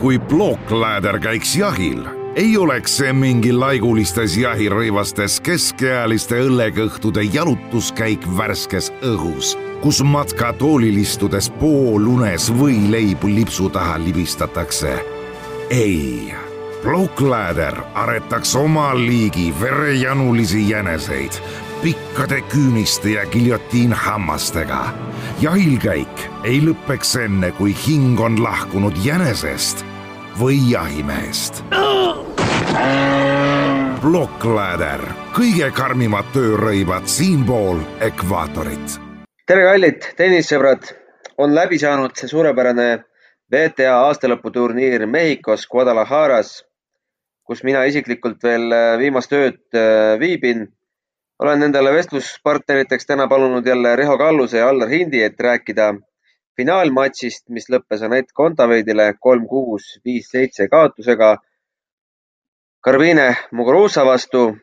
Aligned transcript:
kui 0.00 0.18
plookläder 0.18 1.18
käiks 1.20 1.56
jahil, 1.56 2.04
ei 2.34 2.56
oleks 2.56 2.94
see 3.00 3.12
mingi 3.12 3.50
laigulistes 3.52 4.32
jahirõivastes 4.40 5.40
keskealiste 5.44 6.38
õllekõhtude 6.46 7.26
jalutuskäik 7.34 8.24
värskes 8.38 8.88
õhus, 9.04 9.52
kus 9.82 10.00
matkatoolil 10.00 10.96
istudes 11.02 11.50
poolunes 11.60 12.48
võileibu 12.56 13.28
lipsu 13.28 13.68
taha 13.68 13.98
libistatakse. 14.00 14.94
ei, 15.70 16.32
plookläder 16.82 17.82
aretaks 17.94 18.56
oma 18.56 18.94
liigi 18.94 19.52
verejanulisi 19.60 20.70
jäneseid 20.70 21.36
pikkade 21.82 22.40
küüniste 22.40 23.08
ja 23.18 23.26
giljotiinhammastega. 23.26 24.84
jahilkäik 25.40 26.26
ei 26.44 26.60
lõpeks 26.64 27.16
enne, 27.24 27.52
kui 27.52 27.76
hing 27.86 28.20
on 28.20 28.42
lahkunud 28.42 28.96
jänesest 29.04 29.89
või 30.40 30.56
jahimehest. 30.70 31.60
Blockladder, 34.00 35.02
kõige 35.36 35.68
karmimad 35.76 36.32
töörõivad 36.32 37.08
siinpool 37.12 37.82
ekvaatorit. 38.00 38.96
tere, 39.46 39.66
kallid 39.68 40.08
tennissõbrad, 40.16 40.88
on 41.38 41.54
läbi 41.54 41.78
saanud 41.78 42.16
see 42.16 42.32
suurepärane 42.32 42.88
WTA 43.52 43.94
aastalõputurniir 44.08 45.06
Mehhikos 45.06 45.66
Guadalajaras, 45.68 46.64
kus 47.44 47.64
mina 47.64 47.84
isiklikult 47.84 48.42
veel 48.42 48.72
viimast 48.98 49.32
ööd 49.32 49.80
viibin 50.20 50.68
olen 51.40 51.62
endale 51.62 51.92
vestluspartneriteks 51.92 53.06
täna 53.06 53.26
palunud 53.28 53.66
jälle 53.66 53.96
Riho 53.96 54.18
Kalluse 54.18 54.58
ja 54.58 54.68
Allar 54.68 54.88
Hindi, 54.88 55.22
et 55.22 55.40
rääkida 55.40 55.94
finaalmatšist, 56.60 57.48
mis 57.54 57.68
lõppes 57.72 58.02
Anett 58.04 58.34
Kontaveidile 58.36 59.14
kolm, 59.20 59.46
kuus, 59.48 59.96
viis, 60.04 60.28
seitse 60.28 60.68
kaotusega 60.68 61.36
Karvine 62.84 63.34
Muguruza 63.52 64.04
vastu. 64.08 64.56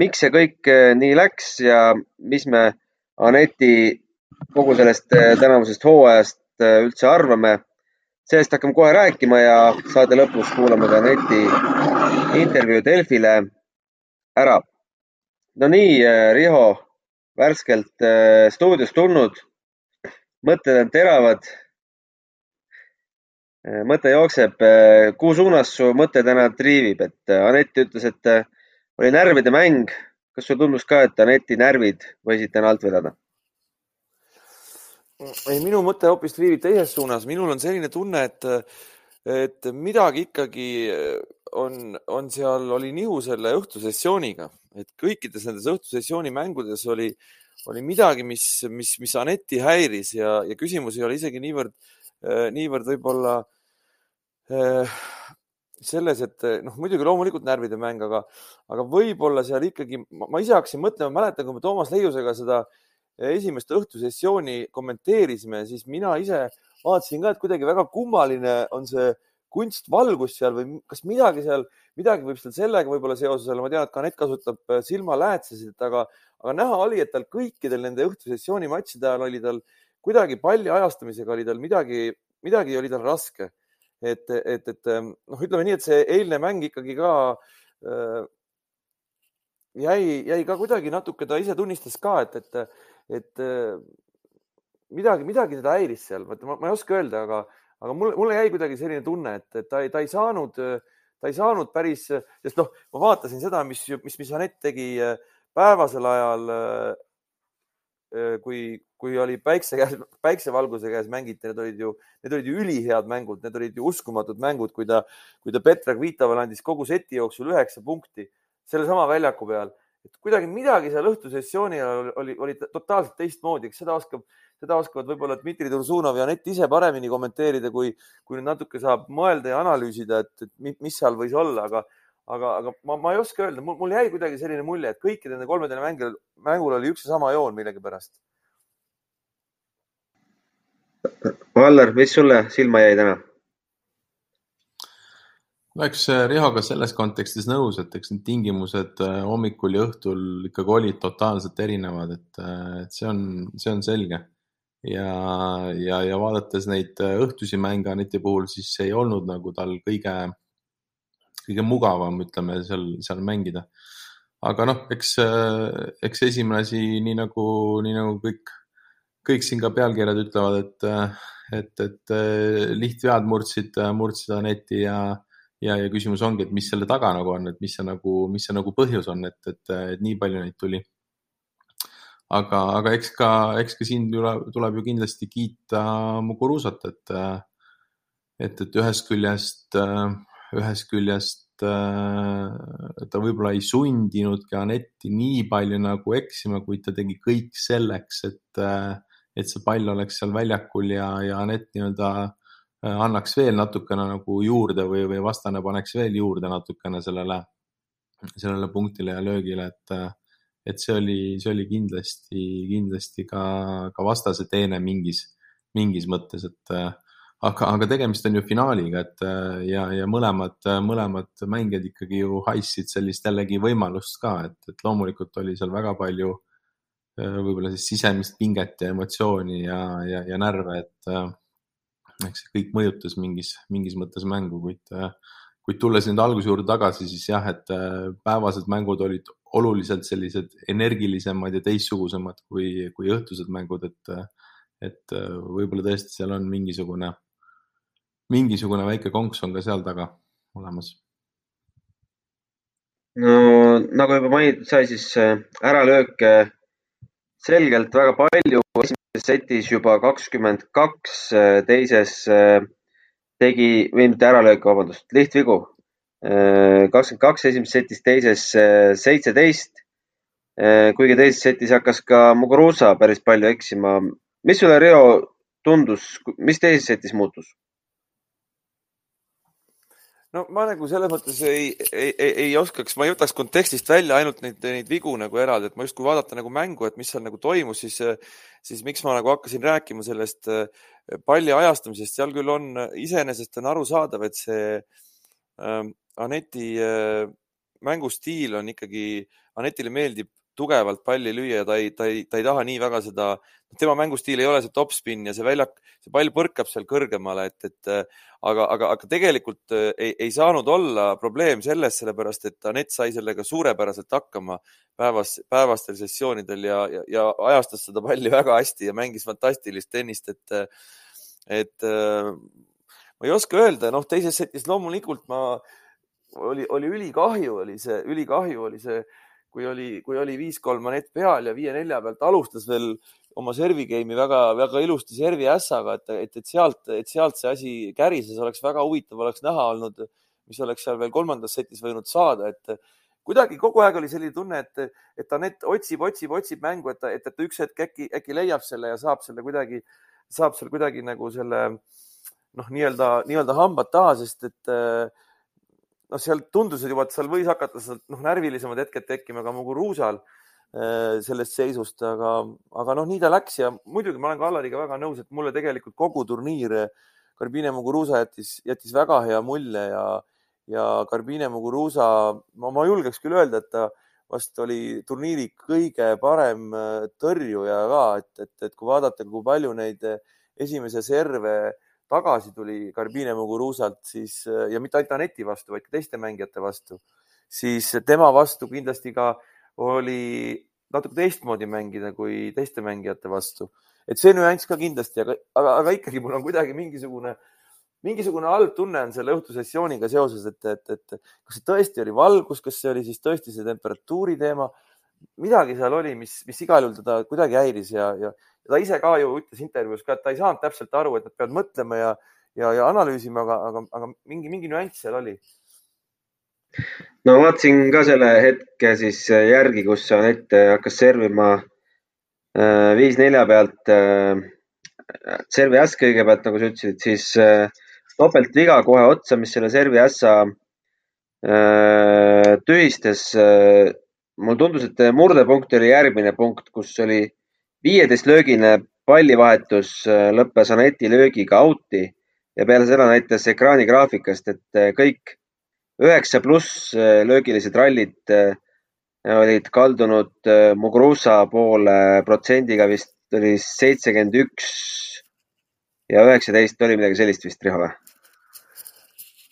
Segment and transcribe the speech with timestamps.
[0.00, 1.80] miks see kõik eh, nii läks ja
[2.32, 2.60] mis me
[3.18, 3.98] Aneti
[4.54, 7.58] kogu sellest eh, tänavusest hooajast eh, üldse arvame?
[8.30, 9.56] sellest hakkame kohe rääkima ja
[9.92, 11.40] saade lõpus kuulame ka Aneti
[12.40, 13.34] intervjuu Delfile
[14.38, 14.60] ära
[15.60, 15.98] no nii,
[16.38, 16.66] Riho,
[17.36, 18.06] värskelt
[18.54, 19.34] stuudiost tulnud.
[20.46, 21.48] Mõtted on teravad.
[23.66, 24.60] Äh, mõte jookseb.
[25.18, 28.32] kuhu suunas su mõte täna triivib, et Anett ütles, et
[28.98, 29.90] oli närvide mäng.
[30.34, 33.16] kas sulle tundus ka, et Aneti närvid võisid täna alt vedada?
[35.20, 37.26] ei, minu mõte hoopis triivib teises suunas.
[37.26, 38.44] minul on selline tunne, et,
[39.26, 40.70] et midagi ikkagi
[41.52, 47.10] on, on seal, oli nihu selle õhtusessiooniga et kõikides nendes õhtusessiooni mängudes oli,
[47.68, 51.74] oli midagi, mis, mis, mis Aneti häiris ja, ja küsimus ei ole isegi niivõrd,
[52.24, 53.38] äh, niivõrd võib-olla
[54.50, 55.00] äh,
[55.80, 58.22] selles, et noh, muidugi loomulikult närvide mäng, aga,
[58.72, 62.64] aga võib-olla seal ikkagi, ma ise hakkasin mõtlema, mäletan, kui me Toomas Leiusega seda
[63.30, 66.46] esimest õhtusessiooni kommenteerisime, siis mina ise
[66.84, 69.10] vaatasin ka, et kuidagi väga kummaline on see
[69.50, 71.66] kunstvalgus seal või kas midagi seal
[71.98, 76.06] midagi võib seal sellega võib-olla seoses olla, ma tean, et Kanett kasutab äh, silmaläätsesid, aga,
[76.42, 79.62] aga näha oli, et tal kõikidel nende õhtusessiooni matšide ajal oli tal
[80.00, 82.08] kuidagi palli ajastamisega oli tal midagi,
[82.46, 83.50] midagi oli tal raske.
[84.00, 87.10] et, et, et ähm, noh, ütleme nii, et see eilne mäng ikkagi ka
[87.84, 88.22] äh,
[89.76, 92.78] jäi, jäi ka kuidagi natuke, ta ise tunnistas ka, et, et,
[93.18, 93.76] et äh,
[94.96, 97.42] midagi, midagi teda häiris seal, ma, ma ei oska öelda, aga,
[97.80, 100.58] aga mulle, mulle jäi kuidagi selline tunne, et, et ta, ta ei saanud
[101.20, 105.18] ta ei saanud päris, sest noh, ma vaatasin seda, mis, mis, mis Anett tegi äh,
[105.56, 106.52] päevasel ajal.
[106.54, 106.94] Äh,
[108.16, 108.62] äh, kui,
[109.00, 111.92] kui oli päikse käes, päiksevalguse käes mängiti, need olid ju,
[112.24, 115.02] need olid ju ülihead mängud, need olid ju uskumatud mängud, kui ta,
[115.44, 118.26] kui ta Petra Kvitavale andis kogu seti jooksul üheksa punkti
[118.70, 119.72] sellesama väljaku peal
[120.06, 124.24] et kuidagi midagi seal õhtusessiooni ajal oli, oli, oli totaalselt teistmoodi, eks seda oskab
[124.60, 127.94] seda oskavad võib-olla Dmitri Tursunov ja Anett ise paremini kommenteerida, kui,
[128.26, 131.84] kui nüüd natuke saab mõelda ja analüüsida, et, et mis seal võis olla, aga,
[132.28, 135.48] aga, aga ma, ma ei oska öelda, mul jäi kuidagi selline mulje, et kõikide nende
[135.48, 138.12] kolmedel mängul, mängul oli üks ja sama joon millegipärast.
[141.56, 143.16] Vallar, mis sulle silma jäi täna?
[145.78, 150.74] Oleks äh, Rihoga selles kontekstis nõus, et eks need tingimused äh, hommikul ja õhtul ikkagi
[150.76, 153.22] olid totaalselt erinevad, et, äh, et see on,
[153.54, 154.18] see on selge
[154.90, 155.06] ja,
[155.76, 160.16] ja, ja vaadates neid õhtusi mänge Aneti puhul, siis ei olnud nagu tal kõige,
[161.44, 163.68] kõige mugavam, ütleme seal, seal mängida.
[164.42, 165.18] aga noh, eks,
[166.02, 167.44] eks esimene asi, nii nagu,
[167.84, 168.54] nii nagu kõik,
[169.28, 170.86] kõik siin ka pealkirjad ütlevad, et,
[171.60, 172.14] et, et
[172.80, 174.96] lihtvead murdsid, murdsid Aneti ja,
[175.60, 178.46] ja, ja küsimus ongi, et mis selle taga nagu on, et mis see nagu, mis
[178.46, 180.80] see nagu põhjus on, et, et, et nii palju neid tuli.
[182.30, 183.28] Aga, aga eks ka,
[183.58, 185.82] eks ka siin tuleb, tuleb ju kindlasti kiita
[186.22, 187.14] Muguruzat, et,
[188.38, 189.78] et, et ühest küljest,
[190.54, 197.50] ühest küljest ta võib-olla ei sundinudki Anetti nii palju nagu eksima, kuid ta tegi kõik
[197.58, 198.62] selleks, et,
[199.36, 202.12] et see pall oleks seal väljakul ja, ja Anett nii-öelda
[202.82, 207.42] annaks veel natukene nagu juurde või, või vastane paneks veel juurde natukene sellele,
[208.34, 210.16] sellele punktile ja löögile, et
[210.68, 213.42] et see oli, see oli kindlasti, kindlasti ka,
[213.96, 215.22] ka vastase teene mingis,
[215.76, 219.24] mingis mõttes, et aga, aga tegemist on ju finaaliga, et
[219.70, 225.40] ja, ja mõlemad, mõlemad mängijad ikkagi ju haissid sellist jällegi võimalust ka, et, et loomulikult
[225.42, 226.34] oli seal väga palju
[227.20, 231.10] võib-olla siis sisemist pinget ja emotsiooni ja, ja, ja närve, et,
[232.26, 234.96] ehk see kõik mõjutas mingis, mingis mõttes mängu, kuid,
[235.66, 237.72] kuid tulles nüüd alguse juurde tagasi, siis jah, et
[238.26, 239.28] päevased mängud olid
[239.58, 244.14] oluliselt sellised energilisemad ja teistsugusemad kui, kui õhtused mängud, et,
[244.90, 247.12] et võib-olla tõesti seal on mingisugune,
[248.30, 250.12] mingisugune väike konks on ka seal taga
[250.58, 250.94] olemas
[253.18, 256.50] no nagu juba mainitud sai, siis äh, äralööke
[257.40, 258.62] selgelt väga palju.
[259.18, 262.62] Setis juba kakskümmend kaks, äh, teises äh,
[263.42, 265.66] tegi, või mitte äralööke, vabandust, lihtvigu.
[266.20, 268.42] kakskümmend kaks esimeses setis, teises
[269.00, 269.70] seitseteist.
[270.98, 273.94] kuigi teises setis hakkas ka Muguruza päris palju eksima.
[274.44, 275.32] mis sulle, Riho,
[275.64, 277.48] tundus, mis teises setis muutus?
[280.36, 284.20] No ma nagu selles mõttes ei, ei, ei, ei oskaks, ma ei võtaks kontekstist välja
[284.20, 287.24] ainult neid, neid vigu nagu eraldi, et ma justkui vaadata nagu mängu, et mis seal
[287.24, 287.98] nagu toimus, siis,
[288.66, 290.66] siis miks ma nagu hakkasin rääkima sellest äh,
[291.26, 295.82] palli ajastamisest, seal küll on, iseenesest on arusaadav, et see äh,
[296.20, 297.24] Aneti äh,
[297.86, 299.24] mängustiil on ikkagi,
[299.58, 303.00] Anetile meeldib tugevalt palli lüüa ja ta ei, ta ei, ta ei taha nii väga
[303.04, 303.28] seda,
[303.78, 307.70] tema mängustiil ei ole see topspin ja see väljak, see pall põrkab seal kõrgemale, et,
[307.70, 307.90] et
[308.42, 313.12] aga, aga, aga tegelikult äh, ei, ei saanud olla probleem selles, sellepärast et Anett sai
[313.14, 314.58] sellega suurepäraselt hakkama
[314.98, 320.32] päevas, päevastel sessioonidel ja, ja, ja ajastas seda palli väga hästi ja mängis fantastilist tennist,
[320.32, 320.74] et,
[321.60, 325.58] et äh, ma ei oska öelda, noh, teises setis loomulikult ma,
[326.40, 329.02] oli, oli ülikahju, oli see, ülikahju oli see
[329.50, 332.92] kui oli, kui oli viis-kolm manett peal ja viie-nelja pealt alustas veel
[333.40, 337.74] oma servi game'i väga-väga ilusti servi ässaga, et, et, et sealt, et sealt see asi
[337.96, 340.02] kärises, oleks väga huvitav oleks näha olnud,
[340.50, 342.80] mis oleks seal veel kolmandas setis võinud saada, et
[343.26, 347.26] kuidagi kogu aeg oli selline tunne, et, et Anett otsib, otsib, otsib mängu, et, et,
[347.26, 349.82] et üks hetk äkki, äkki leiab selle ja saab selle kuidagi,
[350.32, 355.06] saab seal kuidagi nagu selle noh, nii-öelda, nii-öelda hambad taha, sest et äh,
[356.10, 361.20] noh, seal tundusid juba, et seal võis hakata noh, närvilisemad hetked tekkima ka Muguruusal äh,
[361.24, 362.34] sellest seisust, aga,
[362.82, 365.54] aga noh, nii ta läks ja muidugi ma olen ka Allariga väga nõus, et mulle
[365.56, 366.76] tegelikult kogu turniir
[367.40, 370.04] Karbine Muguruusa jättis, jättis väga hea mulje ja,
[370.68, 372.06] ja Karbine Muguruusa,
[372.60, 373.88] ma, ma julgeks küll öelda, et ta
[374.30, 379.72] vast oli turniiri kõige parem äh, tõrjuja ka, et, et, et kui vaadata, kui palju
[379.78, 380.04] neid
[380.60, 381.78] esimese serve äh,
[382.10, 386.98] tagasi tuli Garbine Muguruzalt, siis ja mitte ainult Aneti vastu, vaid ka teiste mängijate vastu,
[387.50, 389.32] siis tema vastu kindlasti ka
[389.80, 390.58] oli
[390.94, 393.70] natuke teistmoodi mängida kui teiste mängijate vastu.
[394.10, 397.36] et see nüanss ka kindlasti, aga, aga, aga ikkagi mul on kuidagi mingisugune,
[398.02, 401.14] mingisugune halb tunne on selle õhtusessiooniga seoses, et, et, et
[401.46, 404.66] kas see tõesti oli valgus, kas see oli siis tõesti see temperatuuri teema,
[405.44, 408.32] midagi seal oli, mis, mis igal juhul teda kuidagi häiris ja, ja
[408.68, 411.34] ta ise ka ju ütles intervjuus ka, et ta ei saanud täpselt aru, et nad
[411.36, 412.12] peavad mõtlema ja,
[412.58, 415.36] ja, ja analüüsima, aga, aga, aga mingi, mingi nüanss seal oli.
[417.26, 424.44] no vaatasin ka selle hetke siis järgi, kus Anett hakkas servima äh, viis-nelja pealt äh,
[425.52, 427.70] servi äss kõigepealt, nagu sa ütlesid, siis äh,
[428.20, 430.44] topeltviga kohe otsa, mis selle servi ässa
[431.46, 433.92] äh, tühistas äh,.
[434.40, 437.26] mulle tundus, et murdepunkt oli järgmine punkt, kus oli
[437.84, 438.78] viieteistlöögine
[439.08, 442.04] pallivahetus äh, lõppes Aneti löögiga out'i
[442.56, 445.36] ja peale seda näitas ekraanigraafikast, et äh, kõik
[446.02, 448.36] üheksa pluss äh, löögilised rallid
[449.20, 450.48] olid kaldunud
[450.80, 454.70] Muguruza poole protsendiga vist oli seitsekümmend üks
[456.08, 457.90] ja üheksateist oli midagi sellist vist, Riho või?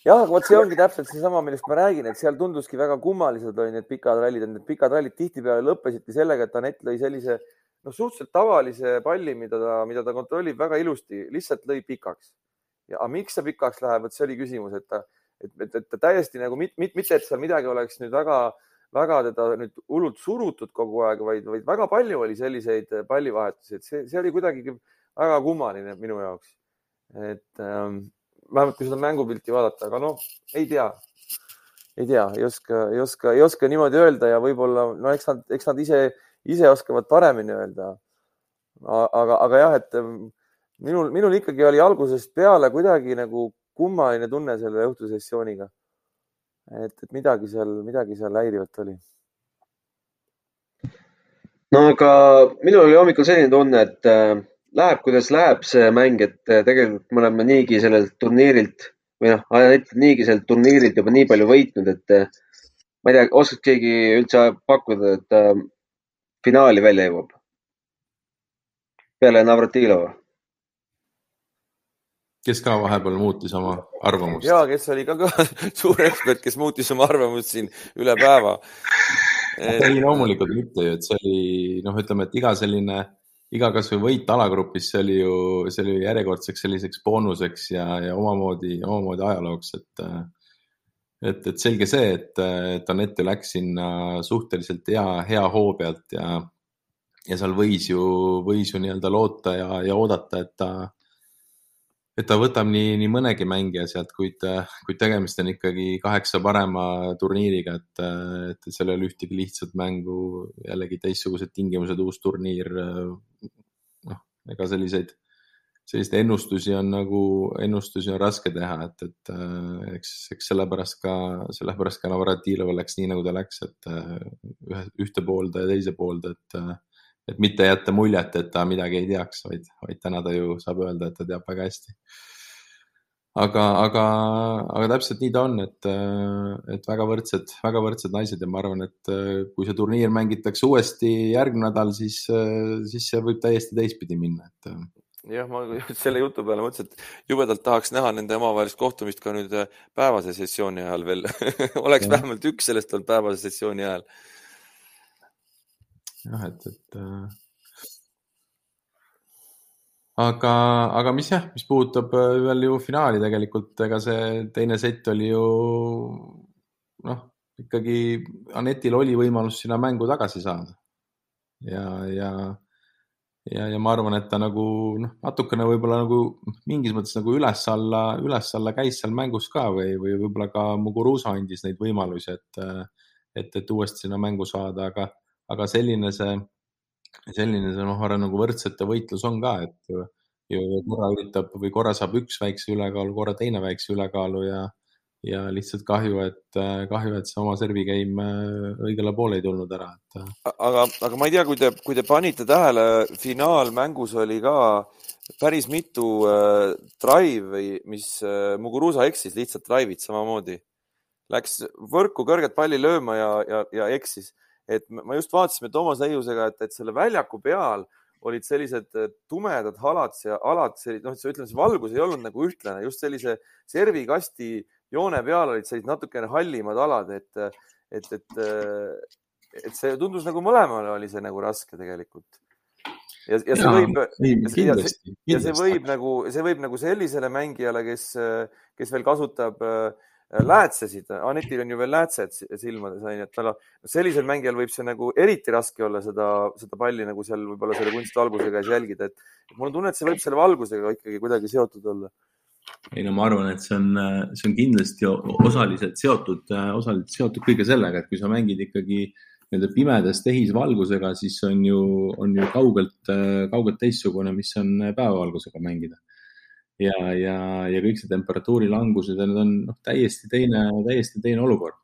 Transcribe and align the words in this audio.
jah, 0.07 0.23
aga 0.23 0.31
vot 0.31 0.47
see 0.47 0.57
ongi 0.57 0.79
täpselt 0.79 1.11
seesama, 1.11 1.43
millest 1.45 1.69
ma 1.69 1.77
räägin, 1.83 2.09
et 2.09 2.17
seal 2.17 2.37
tunduski 2.39 2.79
väga 2.79 2.97
kummalised 3.03 3.53
olid 3.53 3.77
need 3.77 3.85
pikad 3.91 4.17
rallid, 4.23 4.47
et 4.47 4.53
need 4.55 4.65
pikad 4.65 4.95
rallid 4.95 5.13
tihtipeale 5.13 5.61
lõppesidki 5.69 6.17
sellega, 6.17 6.49
et 6.49 6.57
Anett 6.57 6.81
lõi 6.87 6.97
sellise 6.97 7.37
noh, 7.85 7.95
suhteliselt 7.95 8.31
tavalise 8.35 8.99
palli, 9.05 9.35
mida 9.37 9.59
ta, 9.61 9.79
mida 9.89 10.03
ta 10.05 10.13
kontrollib 10.15 10.59
väga 10.59 10.79
ilusti, 10.81 11.25
lihtsalt 11.33 11.65
lõi 11.69 11.81
pikaks. 11.87 12.33
ja 12.89 13.05
miks 13.07 13.35
see 13.37 13.45
pikaks 13.45 13.83
läheb, 13.85 14.07
et 14.07 14.15
see 14.15 14.25
oli 14.25 14.35
küsimus, 14.39 14.73
et 14.73 14.87
ta, 14.89 15.03
et, 15.39 15.51
et, 15.61 15.75
et 15.77 15.85
ta 15.91 15.99
täiesti 16.09 16.41
nagu 16.41 16.57
mit, 16.57 16.73
mit, 16.81 16.95
mitte, 16.97 17.19
et 17.19 17.25
seal 17.25 17.41
midagi 17.41 17.69
oleks 17.69 17.99
nüüd 18.01 18.11
väga, 18.13 18.37
väga 18.95 19.19
teda 19.29 19.49
nüüd 19.61 19.75
hullult 19.87 20.17
surutud 20.17 20.71
kogu 20.73 21.03
aeg, 21.05 21.21
vaid, 21.25 21.45
vaid 21.45 21.67
väga 21.67 21.85
palju 21.91 22.23
oli 22.25 22.37
selliseid 22.39 23.03
pallivahetusi, 23.09 23.77
et 23.77 23.85
see, 23.85 24.07
see 24.09 24.21
oli 24.21 24.33
kuidagi 24.33 24.73
väga 24.73 25.37
kummaline 25.45 25.93
minu 26.01 26.17
jaoks. 26.23 26.55
et 27.13 27.61
ähm, 27.65 28.01
vähemalt 28.53 28.77
kui 28.77 28.87
seda 28.87 28.97
mängupilti 29.01 29.53
vaadata, 29.53 29.87
aga 29.87 30.01
noh, 30.01 30.25
ei 30.57 30.65
tea, 30.69 30.87
ei 31.97 32.07
tea, 32.09 32.25
ei 32.37 32.45
oska, 32.45 32.81
ei 32.93 33.01
oska, 33.01 33.33
ei 33.33 33.41
oska 33.45 33.69
niimoodi 33.69 33.97
öelda 34.01 34.29
ja 34.33 34.41
võib-olla 34.43 34.89
no 34.97 35.13
eks 35.13 35.29
nad, 35.29 35.41
eks 35.53 35.69
nad 35.69 35.81
ise 35.85 36.01
ise 36.45 36.69
oskavad 36.69 37.07
paremini 37.09 37.53
öelda. 37.53 37.97
aga, 38.87 39.37
aga 39.43 39.57
jah, 39.59 39.75
et 39.75 39.93
mm, 39.93 40.31
minul, 40.87 41.11
minul 41.11 41.33
ikkagi 41.35 41.65
oli 41.67 41.81
algusest 41.83 42.33
peale 42.35 42.69
kuidagi 42.71 43.15
nagu 43.15 43.49
kummaline 43.75 44.29
tunne 44.29 44.57
selle 44.59 44.87
õhtusessiooniga. 44.87 45.69
et, 46.85 46.93
et 47.03 47.11
midagi 47.11 47.47
seal, 47.47 47.79
midagi 47.83 48.15
seal 48.15 48.35
häirivat 48.39 48.83
oli. 48.83 48.95
no 51.75 51.87
aga 51.93 52.11
minul 52.63 52.85
oli 52.85 52.95
hommikul 52.95 53.27
selline 53.27 53.51
tunne, 53.51 53.81
et 53.81 54.05
äh, 54.09 54.37
läheb, 54.79 55.01
kuidas 55.03 55.31
läheb 55.33 55.65
see 55.67 55.89
mäng, 55.95 56.21
et 56.21 56.39
äh, 56.51 56.63
tegelikult 56.65 57.11
me 57.11 57.23
oleme 57.23 57.45
niigi 57.47 57.81
sellelt 57.83 58.15
turniirilt 58.21 58.91
või 59.19 59.33
noh, 59.33 59.43
niigi 59.99 60.25
sellelt 60.27 60.47
turniirilt 60.47 60.97
juba 60.99 61.11
nii 61.11 61.27
palju 61.29 61.47
võitnud, 61.49 61.89
et 61.91 62.15
äh, 62.15 62.29
ma 63.03 63.11
ei 63.11 63.17
tea, 63.17 63.27
oskaks 63.41 63.65
keegi 63.65 63.93
üldse 64.19 64.45
pakkuda, 64.69 65.15
et 65.19 65.37
äh, 65.39 65.51
finaali 66.45 66.83
välja 66.83 67.09
jõuab? 67.09 67.35
peale 69.19 69.43
Navratilova? 69.43 70.13
kes 72.45 72.61
ka 72.63 72.77
vahepeal 72.81 73.17
muutis 73.19 73.53
oma 73.57 73.75
arvamust. 74.07 74.47
ja, 74.47 74.61
kes 74.69 74.87
oli 74.93 75.05
ka, 75.07 75.17
ka 75.19 75.29
suur 75.81 75.99
ekspert, 76.07 76.41
kes 76.43 76.57
muutis 76.61 76.89
oma 76.95 77.07
arvamust 77.09 77.51
siin 77.53 77.69
üle 77.99 78.15
päeva. 78.19 78.57
ei, 79.59 79.99
loomulikult 79.99 80.53
mitte 80.55 80.85
ju, 80.85 80.95
et 80.95 81.05
see 81.05 81.17
oli 81.19 81.39
noh, 81.85 81.97
ütleme, 81.99 82.29
et 82.29 82.37
iga 82.39 82.53
selline, 82.55 83.01
iga 83.55 83.73
kasvõi 83.75 83.99
võit 84.05 84.31
alagrupis, 84.31 84.87
see 84.93 85.03
oli 85.03 85.19
ju, 85.19 85.35
see 85.73 85.83
oli 85.83 85.97
järjekordseks 86.05 86.65
selliseks 86.65 87.03
boonuseks 87.05 87.71
ja, 87.75 87.87
ja 88.07 88.15
omamoodi, 88.15 88.79
omamoodi 88.87 89.27
ajalooks, 89.33 89.75
et 89.81 90.05
et, 91.21 91.47
et 91.51 91.59
selge 91.59 91.87
see, 91.89 92.13
et, 92.15 92.39
et 92.79 92.93
Anett 92.93 93.19
ju 93.19 93.25
läks 93.27 93.55
sinna 93.57 93.89
suhteliselt 94.25 94.87
hea, 94.93 95.05
hea 95.27 95.43
hoo 95.51 95.73
pealt 95.79 96.15
ja, 96.15 96.37
ja 97.27 97.39
seal 97.39 97.55
võis 97.57 97.89
ju, 97.91 98.05
võis 98.45 98.71
ju 98.73 98.81
nii-öelda 98.81 99.11
loota 99.11 99.57
ja, 99.57 99.67
ja 99.85 99.97
oodata, 99.99 100.43
et 100.45 100.53
ta, 100.59 100.69
et 102.19 102.27
ta 102.27 102.39
võtab 102.39 102.67
nii, 102.71 102.95
nii 103.01 103.11
mõnegi 103.11 103.47
mängija 103.47 103.85
sealt, 103.91 104.13
kuid, 104.15 104.43
kuid 104.87 104.99
tegemist 105.01 105.43
on 105.43 105.51
ikkagi 105.53 105.89
kaheksa 106.03 106.41
parema 106.43 106.85
turniiriga, 107.19 107.75
et, 107.79 108.03
et 108.55 108.71
seal 108.71 108.91
ei 108.93 108.99
ole 108.99 109.11
ühtegi 109.11 109.35
lihtsat 109.35 109.75
mängu, 109.79 110.47
jällegi 110.65 111.01
teistsugused 111.03 111.51
tingimused, 111.55 111.99
uus 111.99 112.19
turniir. 112.23 112.71
noh, 114.09 114.23
ega 114.55 114.67
selliseid, 114.71 115.13
selliseid 115.89 116.19
ennustusi 116.21 116.73
on 116.77 116.91
nagu, 116.93 117.21
ennustusi 117.63 118.11
on 118.13 118.19
raske 118.21 118.51
teha, 118.53 118.75
et, 118.85 119.07
et 119.07 119.31
eks, 119.95 120.11
eks 120.35 120.51
sellepärast 120.51 120.99
ka, 121.01 121.13
sellepärast 121.55 122.03
ka 122.03 122.11
Navratilov 122.11 122.73
läks 122.77 122.99
nii, 122.99 123.09
nagu 123.09 123.25
ta 123.25 123.33
läks, 123.33 123.63
et 123.65 123.89
ühe, 123.89 124.83
ühte 125.01 125.25
poolde 125.25 125.65
ja 125.65 125.71
teise 125.71 125.95
poolde, 125.97 126.35
et 126.37 126.61
et 127.29 127.37
mitte 127.37 127.67
jätta 127.67 127.93
muljet, 127.93 128.33
et 128.39 128.47
ta 128.49 128.63
midagi 128.65 129.03
ei 129.03 129.07
teaks, 129.09 129.43
vaid, 129.45 129.67
vaid 129.83 129.99
täna 130.01 130.23
ta 130.25 130.33
ju 130.33 130.55
saab 130.61 130.79
öelda, 130.81 131.09
et 131.09 131.17
ta 131.19 131.27
teab 131.29 131.43
väga 131.45 131.67
hästi. 131.67 131.93
aga, 133.39 133.65
aga, 133.83 134.05
aga 134.77 134.87
täpselt 134.95 135.21
nii 135.21 135.33
ta 135.35 135.43
on, 135.45 135.59
et, 135.61 135.89
et 136.73 136.89
väga 136.89 137.05
võrdsed, 137.11 137.53
väga 137.63 137.83
võrdsed 137.85 138.15
naised 138.15 138.41
ja 138.41 138.49
ma 138.49 138.63
arvan, 138.63 138.81
et 138.87 139.13
kui 139.53 139.67
see 139.67 139.77
turniir 139.77 140.09
mängitakse 140.13 140.65
uuesti 140.65 141.11
järgmine 141.35 141.69
nädal, 141.69 141.93
siis, 141.97 142.23
siis 142.89 143.11
see 143.13 143.21
võib 143.25 143.41
täiesti 143.45 143.77
teistpidi 143.77 144.17
minna, 144.17 144.49
et 144.49 144.73
jah, 145.27 145.49
ma 145.51 145.65
selle 146.03 146.23
jutu 146.23 146.45
peale 146.47 146.63
mõtlesin, 146.63 146.89
et 146.89 147.33
jubedalt 147.33 147.63
tahaks 147.65 147.93
näha 147.95 148.13
nende 148.15 148.37
omavahelist 148.39 148.79
kohtumist 148.79 149.23
ka 149.23 149.33
nüüd 149.35 149.53
päevase 149.97 150.35
sessiooni 150.37 150.85
ajal 150.85 151.05
veel 151.09 151.27
oleks 151.85 152.07
ja. 152.07 152.15
vähemalt 152.15 152.49
üks 152.51 152.71
sellest 152.71 152.93
olnud 152.95 153.09
päevase 153.09 153.49
sessiooni 153.49 153.85
ajal 153.85 154.07
jah, 156.25 156.45
et, 156.49 156.67
et 156.71 156.99
äh, 156.99 157.37
aga, 160.25 160.53
aga 161.01 161.15
mis 161.15 161.31
jah, 161.31 161.49
mis 161.55 161.65
puudutab 161.67 162.13
äh, 162.17 162.37
veel 162.47 162.67
ju 162.67 162.79
finaali 162.83 163.21
tegelikult, 163.23 163.73
ega 163.87 163.99
see 164.03 164.45
teine 164.55 164.79
sett 164.81 165.07
oli 165.11 165.31
ju 165.31 165.43
noh, 167.07 167.25
ikkagi 167.59 167.99
Anetil 168.59 168.95
oli 168.95 169.15
võimalus 169.19 169.61
sinna 169.63 169.79
mängu 169.81 170.07
tagasi 170.09 170.41
saada. 170.43 170.75
ja, 171.67 171.85
ja, 172.07 172.31
ja, 173.51 173.67
ja 173.71 173.79
ma 173.81 173.93
arvan, 173.95 174.15
et 174.17 174.29
ta 174.31 174.39
nagu 174.41 174.63
noh, 175.01 175.15
natukene 175.25 175.65
võib-olla 175.69 176.03
nagu 176.03 176.19
mingis 176.69 176.95
mõttes 176.95 177.15
nagu 177.17 177.35
üles-alla, 177.37 178.03
üles-alla 178.23 178.75
käis 178.77 179.01
seal 179.01 179.15
mängus 179.15 179.49
ka 179.53 179.67
või, 179.75 179.95
või 180.01 180.15
võib-olla 180.23 180.49
ka 180.53 180.65
Muguruza 180.81 181.33
andis 181.33 181.65
neid 181.65 181.79
võimalusi, 181.81 182.35
et, 182.35 182.61
et, 183.39 183.51
et 183.61 183.75
uuesti 183.75 184.05
sinna 184.05 184.21
mängu 184.21 184.47
saada, 184.49 184.89
aga 184.91 185.09
aga 185.49 185.65
selline 185.69 186.11
see, 186.13 186.37
selline 187.33 187.73
see, 187.73 187.83
noh, 187.83 187.97
ma 187.97 188.05
arvan, 188.07 188.27
nagu 188.27 188.39
võrdsete 188.39 188.85
võitlus 188.89 189.25
on 189.25 189.39
ka, 189.41 189.55
et 189.65 189.93
ju 190.49 190.81
korra 190.89 191.11
üritab 191.13 191.53
või 191.61 191.71
korra 191.73 191.93
saab 191.97 192.15
üks 192.21 192.39
väikse 192.41 192.73
ülekaalu, 192.73 193.13
korra 193.17 193.35
teine 193.37 193.61
väikse 193.61 193.93
ülekaalu 193.93 194.43
ja, 194.47 194.63
ja 195.25 195.41
lihtsalt 195.51 195.83
kahju, 195.87 196.21
et, 196.23 196.59
kahju, 196.89 197.17
et 197.19 197.27
see 197.27 197.41
oma 197.41 197.57
servi 197.59 197.83
game 197.87 198.25
õigele 198.87 199.11
poole 199.17 199.39
ei 199.39 199.43
tulnud 199.43 199.71
ära, 199.75 199.89
et. 199.97 200.23
aga, 200.53 200.85
aga 200.87 201.19
ma 201.19 201.27
ei 201.27 201.35
tea, 201.35 201.43
kui 201.49 201.59
te, 201.59 201.73
kui 201.83 201.97
te 201.97 202.05
panite 202.07 202.47
tähele, 202.47 202.85
finaalmängus 203.19 204.15
oli 204.23 204.39
ka 204.43 204.55
päris 205.41 205.67
mitu 205.69 206.07
äh, 206.29 206.71
drive'i, 207.03 207.81
mis 207.91 208.11
äh, 208.23 208.55
Muguruza 208.61 209.05
eksis, 209.09 209.35
lihtsalt 209.35 209.67
drive'id 209.67 210.01
samamoodi. 210.01 210.57
Läks 211.29 211.59
võrku 211.91 212.23
kõrget 212.25 212.55
palli 212.55 212.79
lööma 212.79 213.19
ja, 213.19 213.33
ja, 213.45 213.65
ja 213.75 213.89
eksis 213.93 214.31
et 214.69 214.85
ma 214.89 215.17
just 215.17 215.33
vaatasime 215.33 215.71
Toomas 215.73 216.01
Leiusega, 216.03 216.49
et, 216.51 216.67
et 216.67 216.75
selle 216.75 216.93
väljaku 216.95 217.41
peal 217.41 217.85
olid 218.29 218.45
sellised 218.45 218.89
äh, 218.99 219.11
tumedad 219.31 219.77
halad 219.79 220.17
ja 220.25 220.37
alad, 220.45 220.75
noh, 221.05 221.15
ütleme, 221.15 221.47
see 221.47 221.57
valgus 221.57 221.95
ei 221.95 222.03
olnud 222.03 222.25
nagu 222.25 222.45
ühtlane, 222.49 222.83
just 222.85 223.01
sellise 223.01 223.37
servikasti 223.69 224.59
joone 224.93 225.21
peal 225.25 225.53
olid 225.55 225.67
sellised 225.67 225.89
natukene 225.89 226.29
hallimad 226.31 226.77
alad, 226.85 227.11
et, 227.15 227.57
et, 227.91 228.11
et, 228.17 228.37
et 229.63 229.73
see 229.77 229.95
tundus 230.01 230.27
nagu 230.27 230.43
mõlemale 230.45 230.93
oli 230.95 231.09
see 231.11 231.23
nagu 231.23 231.41
raske 231.43 231.77
tegelikult. 231.77 232.27
ja, 233.29 233.37
ja 233.37 233.55
see 233.55 233.65
ja, 233.65 233.73
võib, 233.75 233.97
ja, 233.99 234.75
see, 234.81 235.15
ja 235.29 235.41
see 235.43 235.55
võib 235.57 235.89
nagu, 235.89 236.13
see 236.33 236.45
võib 236.45 236.61
nagu 236.65 236.81
sellisele 236.81 237.29
mängijale, 237.33 237.83
kes, 237.85 238.11
kes 238.79 238.93
veel 238.95 239.05
kasutab 239.05 239.61
äh, 239.65 240.09
läätsesid, 240.29 241.09
Anetil 241.09 241.63
on 241.63 241.71
ju 241.73 241.77
veel 241.79 241.89
läätsed 241.89 242.35
silmades, 242.61 243.01
onju, 243.01 243.25
et 243.25 243.33
tal 243.33 243.49
sellisel 243.89 244.27
mängijal 244.29 244.57
võib 244.59 244.69
see 244.69 244.85
nagu 244.85 245.09
eriti 245.17 245.53
raske 245.53 245.83
olla 245.85 246.03
seda, 246.05 246.27
seda 246.59 246.77
palli 246.77 247.07
nagu 247.07 247.25
seal 247.25 247.47
võib-olla 247.49 247.77
selle 247.77 247.93
kunstvalguse 247.95 248.51
käes 248.53 248.69
jälgida, 248.69 249.09
et 249.09 249.57
mul 249.57 249.71
on 249.71 249.77
tunne, 249.77 249.89
et 249.89 249.97
see 249.97 250.05
võib 250.09 250.21
selle 250.21 250.37
valgusega 250.37 250.93
ikkagi 250.97 251.21
kuidagi 251.23 251.49
seotud 251.49 251.89
olla. 251.93 252.11
Ei 252.95 253.03
no 253.05 253.11
ma 253.15 253.25
arvan, 253.27 253.49
et 253.53 253.63
see 253.63 253.75
on, 253.75 253.89
see 254.33 254.49
on 254.49 254.57
kindlasti 254.57 255.09
osaliselt 255.09 255.99
seotud, 255.99 256.45
osaliselt 256.49 257.15
seotud 257.15 257.43
kõige 257.45 257.67
sellega, 257.67 258.01
et 258.01 258.11
kui 258.11 258.19
sa 258.21 258.31
mängid 258.31 258.61
ikkagi 258.69 259.09
nii-öelda 259.49 259.71
pimedas 259.73 260.21
tehisvalgusega, 260.23 261.11
siis 261.17 261.35
on 261.47 261.63
ju, 261.65 261.81
on 262.21 262.37
ju 262.37 262.47
kaugelt, 262.53 262.99
kaugelt 263.51 263.79
teistsugune, 263.81 264.31
mis 264.35 264.53
on 264.61 264.77
päevavalgusega 264.93 265.61
mängida 265.63 265.97
ja, 266.79 266.95
ja, 267.15 267.37
ja 267.69 267.83
kõik 267.83 267.99
see 267.99 268.09
temperatuuri 268.11 268.69
langused, 268.71 269.19
need 269.19 269.39
on 269.43 269.53
noh, 269.67 269.77
täiesti 269.85 270.29
teine, 270.31 270.69
täiesti 270.87 271.21
teine 271.23 271.43
olukord. 271.43 271.77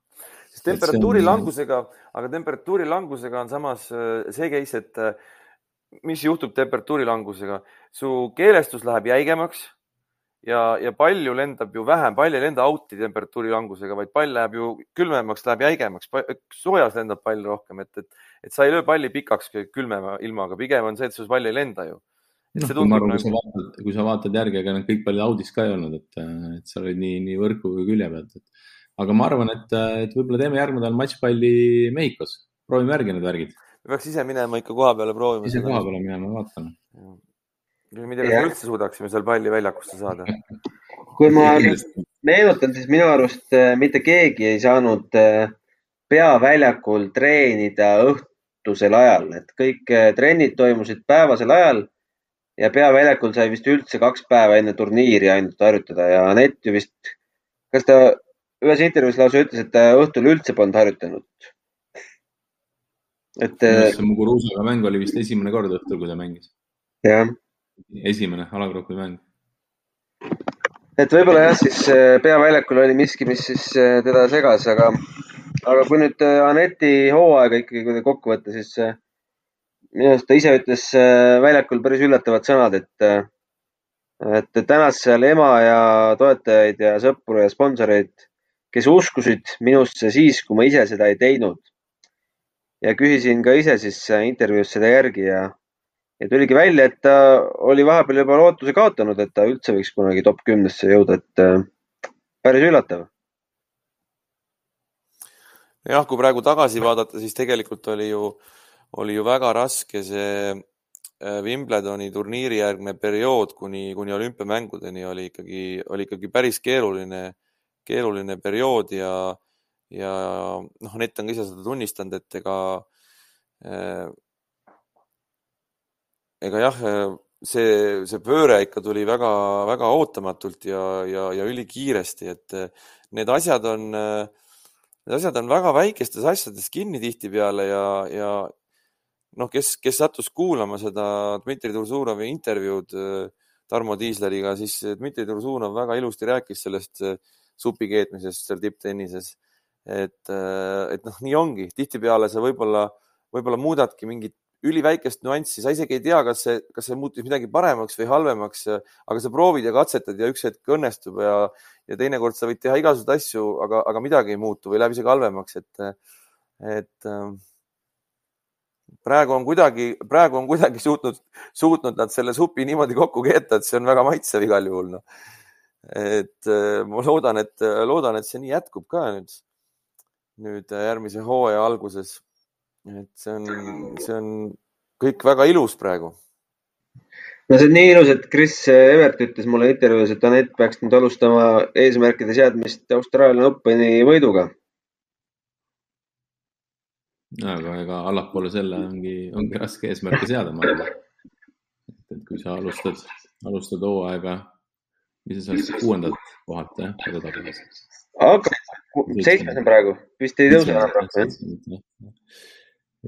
sest 0.49 0.65
temperatuuri 0.69 1.21
on... 1.23 1.29
langusega, 1.31 1.81
aga 2.15 2.31
temperatuuri 2.31 2.87
langusega 2.87 3.41
on 3.43 3.51
samas 3.51 3.89
äh, 3.91 4.23
see 4.35 4.49
case, 4.53 4.83
et 4.83 5.01
äh, 5.01 5.33
mis 6.07 6.23
juhtub 6.23 6.55
temperatuuri 6.55 7.07
langusega, 7.07 7.61
su 7.91 8.31
keelestus 8.37 8.85
läheb 8.87 9.11
jäigemaks 9.11 9.67
ja, 10.47 10.63
ja 10.81 10.91
palju 10.95 11.33
lendab 11.37 11.75
ju 11.75 11.83
vähem, 11.87 12.15
pall 12.17 12.37
ei 12.37 12.43
lenda 12.43 12.65
out'i 12.69 12.99
temperatuuri 12.99 13.53
langusega, 13.53 13.97
vaid 13.97 14.11
pall 14.15 14.33
läheb 14.37 14.57
ju 14.59 14.71
külmemaks, 14.97 15.45
läheb 15.47 15.65
jäigemaks, 15.67 16.11
soojas 16.53 16.97
lendab 16.99 17.23
pall 17.25 17.43
rohkem, 17.45 17.81
et, 17.85 18.03
et, 18.03 18.27
et 18.45 18.53
sa 18.55 18.65
ei 18.65 18.73
löö 18.75 18.85
palli 18.87 19.11
pikaks 19.13 19.53
külmema 19.73 20.19
ilmaga, 20.25 20.57
pigem 20.59 20.91
on 20.91 20.99
see, 20.99 21.09
et 21.09 21.17
sul 21.17 21.29
pall 21.31 21.49
ei 21.49 21.55
lenda 21.55 21.89
ju 21.89 21.99
noh, 22.55 22.71
kui 22.71 22.95
arvan, 22.95 23.11
kui 23.11 23.19
sa 23.19 23.29
nagu- 23.29 23.41
vaatad, 23.41 23.83
kui 23.83 23.95
sa 23.95 24.07
vaatad 24.07 24.39
järgi, 24.39 24.61
ega 24.61 24.75
need 24.77 24.87
kõik 24.87 25.03
pallid 25.07 25.25
audis 25.25 25.51
ka 25.55 25.65
ei 25.65 25.75
olnud, 25.75 25.99
et, 25.99 26.23
et 26.59 26.71
seal 26.71 26.85
olid 26.85 27.01
nii, 27.01 27.19
nii 27.27 27.37
võrku 27.41 27.73
kui 27.75 27.85
külje 27.89 28.09
pealt, 28.13 28.39
et 28.39 29.03
aga 29.03 29.17
ma 29.17 29.27
arvan, 29.27 29.51
et, 29.51 29.77
et 30.05 30.15
võib-olla 30.15 30.41
teeme 30.45 30.59
järgmine 30.61 30.83
nädal 30.83 30.97
matšpalli 31.01 31.53
Mehhikos, 31.95 32.37
proovime 32.69 32.95
järgi 32.95 33.15
need 33.15 33.27
värgid. 33.27 33.55
peaks 33.85 34.09
ise 34.11 34.23
minema 34.27 34.61
ikka 34.61 34.73
koha 34.73 34.95
peale 34.97 35.15
proovima. 35.17 35.51
ise 35.51 35.63
koha 35.65 35.81
peale 35.83 35.99
minema, 35.99 36.31
vaatame. 36.39 36.75
Ma 37.93 38.13
ei 38.13 38.17
tea, 38.17 38.25
kas 38.25 38.33
me 38.33 38.47
üldse 38.49 38.69
suudaksime 38.69 39.11
seal 39.13 39.23
palli 39.27 39.51
väljakusse 39.53 39.99
saada 39.99 40.25
kui 41.17 41.31
ma 41.31 41.55
meenutan, 42.25 42.73
siis 42.75 42.87
minu 42.91 43.07
arust 43.09 43.53
äh, 43.55 43.73
mitte 43.79 44.01
keegi 44.03 44.47
ei 44.53 44.61
saanud 44.61 45.15
äh, 45.19 45.49
peaväljakul 46.11 47.09
treenida 47.15 47.95
õhtusel 48.05 48.95
ajal, 48.97 49.29
et 49.39 49.53
kõik 49.59 49.93
äh, 49.93 50.09
trennid 50.17 50.55
toimusid 50.59 51.03
päevasel 51.07 51.53
ajal 51.55 51.85
ja 52.59 52.71
peaväljakul 52.73 53.33
sai 53.35 53.49
vist 53.51 53.67
üldse 53.67 53.99
kaks 54.01 54.25
päeva 54.29 54.59
enne 54.59 54.75
turniiri 54.77 55.31
ainult 55.31 55.59
harjutada 55.61 56.07
ja 56.11 56.25
Anett 56.31 56.59
ju 56.65 56.75
vist, 56.75 57.15
kas 57.73 57.87
ta 57.87 57.99
ühes 58.65 58.81
intervjuus 58.83 59.19
lausa 59.19 59.43
ütles, 59.43 59.65
et 59.65 59.71
ta 59.73 59.91
õhtul 59.99 60.31
üldse 60.31 60.55
polnud 60.57 60.77
harjutanud. 60.79 61.25
et. 63.43 63.59
see 63.59 64.05
Muguruzaga 64.07 64.63
mäng 64.67 64.85
oli 64.87 65.03
vist 65.03 65.17
esimene 65.19 65.51
kord 65.51 65.71
õhtul, 65.71 65.99
kui 65.99 66.11
ta 66.11 66.15
mängis. 66.19 66.51
jah. 67.03 67.27
Esimene 68.03 68.47
alagrupi 68.51 68.95
mäng. 68.97 69.19
et 70.97 71.11
võib-olla 71.11 71.49
jah, 71.49 71.57
siis 71.59 71.81
äh, 71.91 72.17
peaväljakul 72.23 72.79
oli 72.85 72.95
miski, 72.97 73.27
mis 73.27 73.43
siis 73.49 73.67
äh, 73.79 73.99
teda 74.05 74.25
segas, 74.31 74.67
aga, 74.71 74.91
aga 75.65 75.87
kui 75.89 75.99
nüüd 75.99 76.23
äh, 76.23 76.39
Aneti 76.45 76.93
hooaega 77.13 77.59
ikkagi 77.63 78.03
kokku 78.05 78.31
võtta, 78.31 78.53
siis 78.55 78.71
minu 79.95 80.13
arust 80.13 80.27
ta 80.27 80.37
ise 80.37 80.55
ütles 80.55 80.85
väljakul 81.43 81.81
päris 81.83 82.03
üllatavad 82.03 82.47
sõnad, 82.47 82.73
et, 82.79 83.05
et 84.39 84.63
tänas 84.67 84.99
seal 85.03 85.23
ema 85.23 85.51
ja 85.63 85.77
toetajaid 86.19 86.81
ja 86.83 86.95
sõpru 87.03 87.43
ja 87.43 87.51
sponsoreid, 87.51 88.11
kes 88.75 88.89
uskusid 88.91 89.55
minusse 89.63 90.11
siis, 90.11 90.41
kui 90.43 90.57
ma 90.57 90.67
ise 90.67 90.83
seda 90.89 91.07
ei 91.11 91.19
teinud. 91.19 91.61
ja 92.83 92.91
küsisin 92.95 93.39
ka 93.43 93.53
ise 93.55 93.77
siis 93.79 94.01
intervjuus 94.27 94.73
seda 94.75 94.91
järgi 94.91 95.29
ja, 95.29 95.45
ja 96.19 96.29
tuligi 96.29 96.55
välja, 96.55 96.85
et 96.85 97.01
ta 97.03 97.15
oli 97.67 97.85
vahepeal 97.85 98.21
juba 98.23 98.37
lootuse 98.39 98.73
kaotanud, 98.75 99.19
et 99.19 99.33
ta 99.35 99.47
üldse 99.49 99.75
võiks 99.75 99.91
kunagi 99.95 100.23
top 100.25 100.41
kümnesse 100.47 100.89
jõuda, 100.91 101.19
et 101.19 101.43
äh, 101.43 101.65
päris 102.45 102.67
üllatav. 102.69 103.07
jah, 105.85 106.05
kui 106.09 106.17
praegu 106.17 106.41
tagasi 106.41 106.81
vaadata, 106.81 107.19
siis 107.21 107.35
tegelikult 107.37 107.87
oli 107.93 108.09
ju, 108.09 108.31
oli 109.01 109.13
ju 109.17 109.25
väga 109.25 109.51
raske 109.53 110.01
see 110.03 110.53
äh, 110.55 111.41
Wimbledoni 111.45 112.09
turniiri 112.11 112.57
järgne 112.61 112.95
periood 112.97 113.53
kuni, 113.53 113.91
kuni 113.93 114.15
olümpiamängudeni 114.15 115.05
oli 115.05 115.29
ikkagi, 115.29 115.65
oli 115.89 116.07
ikkagi 116.07 116.31
päris 116.31 116.59
keeruline, 116.63 117.35
keeruline 117.85 118.39
periood 118.41 118.95
ja, 118.95 119.13
ja 119.93 120.13
noh, 120.63 120.95
Anett 120.95 121.19
on 121.19 121.27
ka 121.27 121.35
ise 121.35 121.45
seda 121.51 121.65
tunnistanud, 121.67 122.17
et 122.17 122.39
ega 122.41 122.57
äh, 123.67 124.07
ega 126.45 126.61
jah, 126.67 126.81
see, 127.45 127.69
see 128.09 128.21
pööre 128.23 128.61
ikka 128.65 128.83
tuli 128.83 129.05
väga-väga 129.07 129.91
ootamatult 129.99 130.67
ja, 130.69 130.83
ja, 131.09 131.29
ja 131.35 131.47
ülikiiresti, 131.49 132.29
et 132.31 132.57
need 133.15 133.31
asjad 133.31 133.65
on, 133.69 133.89
need 133.91 135.17
asjad 135.17 135.39
on 135.41 135.49
väga 135.51 135.73
väikestes 135.75 136.25
asjades 136.27 136.69
kinni 136.73 137.01
tihtipeale 137.03 137.67
ja, 137.69 137.87
ja 138.11 138.31
noh, 139.39 139.51
kes, 139.51 139.75
kes 139.81 140.01
sattus 140.01 140.29
kuulama 140.33 140.79
seda 140.81 141.07
Dmitri 141.43 141.73
Tursurovi 141.75 142.29
intervjuud 142.31 142.95
Tarmo 143.69 143.95
Tiisleriga, 143.97 144.53
siis 144.59 144.77
Dmitri 144.99 145.25
Tursunov 145.27 145.73
väga 145.75 145.97
ilusti 145.99 146.29
rääkis 146.29 146.61
sellest 146.67 147.01
supi 147.57 147.89
keetmisest 147.89 148.47
seal 148.47 148.61
tipptennises. 148.61 149.35
et, 149.85 150.29
et 150.29 151.03
noh, 151.05 151.17
nii 151.21 151.35
ongi, 151.37 151.67
tihtipeale 151.77 152.25
sa 152.29 152.41
võib-olla, 152.41 152.87
võib-olla 153.33 153.59
muudadki 153.61 154.07
mingit 154.09 154.33
üliväikest 154.63 155.23
nüanssi, 155.25 155.61
sa 155.61 155.73
isegi 155.73 155.97
ei 155.97 156.03
tea, 156.03 156.19
kas 156.25 156.43
see, 156.45 156.59
kas 156.75 156.87
see 156.89 156.97
muutus 156.97 157.25
midagi 157.25 157.49
paremaks 157.51 157.97
või 157.99 158.07
halvemaks, 158.09 158.67
aga 158.71 159.21
sa 159.21 159.31
proovid 159.33 159.67
ja 159.67 159.73
katsetad 159.75 160.19
ja 160.19 160.29
üks 160.31 160.45
hetk 160.47 160.75
õnnestub 160.75 161.19
ja, 161.21 161.35
ja 161.91 161.97
teinekord 161.99 162.37
sa 162.37 162.49
võid 162.49 162.61
teha 162.63 162.77
igasuguseid 162.81 163.13
asju, 163.19 163.45
aga, 163.65 163.83
aga 163.91 164.03
midagi 164.03 164.35
ei 164.35 164.41
muutu 164.41 164.71
või 164.71 164.81
läheb 164.81 164.95
isegi 164.95 165.11
halvemaks, 165.11 165.59
et, 165.61 166.09
et 166.77 167.09
ähm, 167.11 167.37
praegu 169.05 169.35
on 169.37 169.45
kuidagi, 169.47 169.91
praegu 170.09 170.39
on 170.41 170.49
kuidagi 170.49 170.81
suutnud, 170.81 171.19
suutnud 171.53 171.99
nad 171.99 172.13
selle 172.13 172.33
supi 172.37 172.65
niimoodi 172.65 172.97
kokku 172.97 173.25
keeta, 173.27 173.59
et 173.59 173.67
see 173.67 173.77
on 173.81 173.89
väga 173.91 174.05
maitsev 174.07 174.45
igal 174.47 174.71
juhul, 174.71 174.93
noh. 174.97 175.25
et 175.93 176.49
äh, 176.49 176.79
ma 176.89 177.05
loodan, 177.05 177.43
et, 177.43 177.57
loodan, 177.85 178.17
et 178.17 178.25
see 178.25 178.41
nii 178.41 178.55
jätkub 178.55 178.87
ka 178.89 179.11
nüüd, 179.19 179.41
nüüd 180.45 180.73
järgmise 180.73 181.21
hooaja 181.23 181.61
alguses 181.67 182.17
et 182.85 183.09
see 183.17 183.33
on, 183.33 183.45
see 184.01 184.13
on 184.13 184.27
kõik 185.01 185.23
väga 185.25 185.47
ilus 185.49 185.75
praegu. 185.79 186.11
no 187.49 187.57
see 187.57 187.69
on 187.69 187.73
nii 187.77 187.91
ilus, 187.93 188.11
et 188.13 188.27
Chris 188.33 188.57
Evert 188.71 189.21
ütles 189.25 189.47
mulle 189.49 189.71
intervjuus, 189.73 190.13
et 190.13 190.27
Anett 190.29 190.53
peaks 190.59 190.81
nüüd 190.83 190.93
alustama 190.97 191.47
eesmärkide 191.85 192.37
seadmist 192.37 192.95
Austraalia 192.97 193.49
Openi 193.49 193.89
võiduga. 194.07 194.49
aga 197.55 197.79
ega 197.81 198.03
allapoole 198.11 198.51
selle 198.53 198.83
ongi, 198.85 199.15
ongi 199.35 199.61
raske 199.61 199.89
eesmärke 199.91 200.29
seada, 200.29 200.53
ma 200.53 200.69
arvan. 200.69 200.93
et 202.13 202.21
kui 202.29 202.37
sa 202.39 202.53
alustad, 202.59 203.01
alustad 203.49 203.81
hooaega, 203.83 204.37
mis 205.25 205.41
sa 205.41 205.57
saad 205.57 205.81
kuuendat 205.81 206.31
kohalt 206.45 206.79
jah, 206.79 206.93
aga 208.29 208.53
seitsmes 209.25 209.57
on 209.57 209.65
praegu, 209.67 209.97
vist 210.21 210.39
ei 210.39 210.53
tõuse 210.53 210.71
enam 210.71 210.93
rohkem 210.93 211.33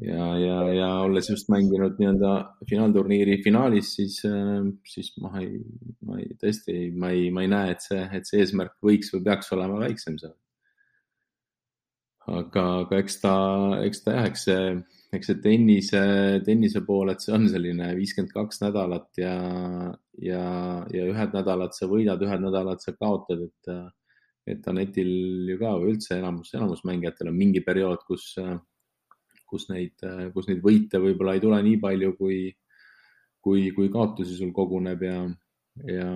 ja, 0.01 0.25
ja, 0.39 0.57
ja 0.73 0.89
olles 1.05 1.29
just 1.29 1.49
mänginud 1.49 1.97
nii-öelda 1.99 2.33
finaalturniiri 2.69 3.39
finaalis, 3.43 3.93
siis, 3.97 4.19
äh, 4.27 4.65
siis 4.85 5.13
ma 5.21 5.31
ei, 5.41 5.61
ma 6.05 6.19
ei, 6.21 6.33
tõesti, 6.41 6.89
ma 6.93 7.13
ei, 7.15 7.29
ma 7.33 7.45
ei 7.45 7.51
näe, 7.51 7.73
et 7.75 7.85
see, 7.85 8.03
et 8.19 8.29
see 8.29 8.43
eesmärk 8.43 8.77
võiks 8.83 9.13
või 9.15 9.25
peaks 9.29 9.51
olema 9.57 9.81
väiksem 9.85 10.19
seal. 10.21 10.35
aga, 12.27 12.63
aga 12.83 12.97
eks 12.99 13.21
ta, 13.23 13.33
eks 13.87 14.01
ta 14.03 14.17
jah, 14.17 14.29
eks 14.29 14.47
see, 14.49 14.71
eks 15.15 15.29
see 15.31 15.41
tennise, 15.43 16.01
tennise 16.45 16.83
pool, 16.85 17.13
et 17.13 17.23
see 17.23 17.33
on 17.37 17.47
selline 17.49 17.93
viiskümmend 17.95 18.33
kaks 18.35 18.59
nädalat 18.65 19.21
ja, 19.21 19.35
ja, 20.19 20.41
ja 20.93 21.05
ühed 21.07 21.37
nädalad 21.37 21.77
sa 21.77 21.87
võidad, 21.87 22.21
ühed 22.27 22.43
nädalad 22.43 22.83
sa 22.83 22.93
kaotad, 22.99 23.47
et, 23.47 23.77
et 24.51 24.67
Anetil 24.67 25.13
ju 25.53 25.61
ka 25.61 25.77
või 25.79 25.95
üldse 25.95 26.19
enamus, 26.19 26.51
enamus 26.59 26.83
mängijatel 26.87 27.31
on 27.31 27.39
mingi 27.39 27.63
periood, 27.63 28.03
kus 28.09 28.33
kus 29.49 29.67
neid, 29.71 29.95
kus 30.33 30.49
neid 30.49 30.63
võite 30.63 31.01
võib-olla 31.03 31.37
ei 31.37 31.43
tule 31.43 31.59
nii 31.63 31.79
palju, 31.83 32.13
kui, 32.19 32.39
kui, 33.43 33.69
kui 33.75 33.91
kaotusi 33.93 34.37
sul 34.37 34.51
koguneb 34.55 35.03
ja, 35.07 35.21
ja, 35.87 36.09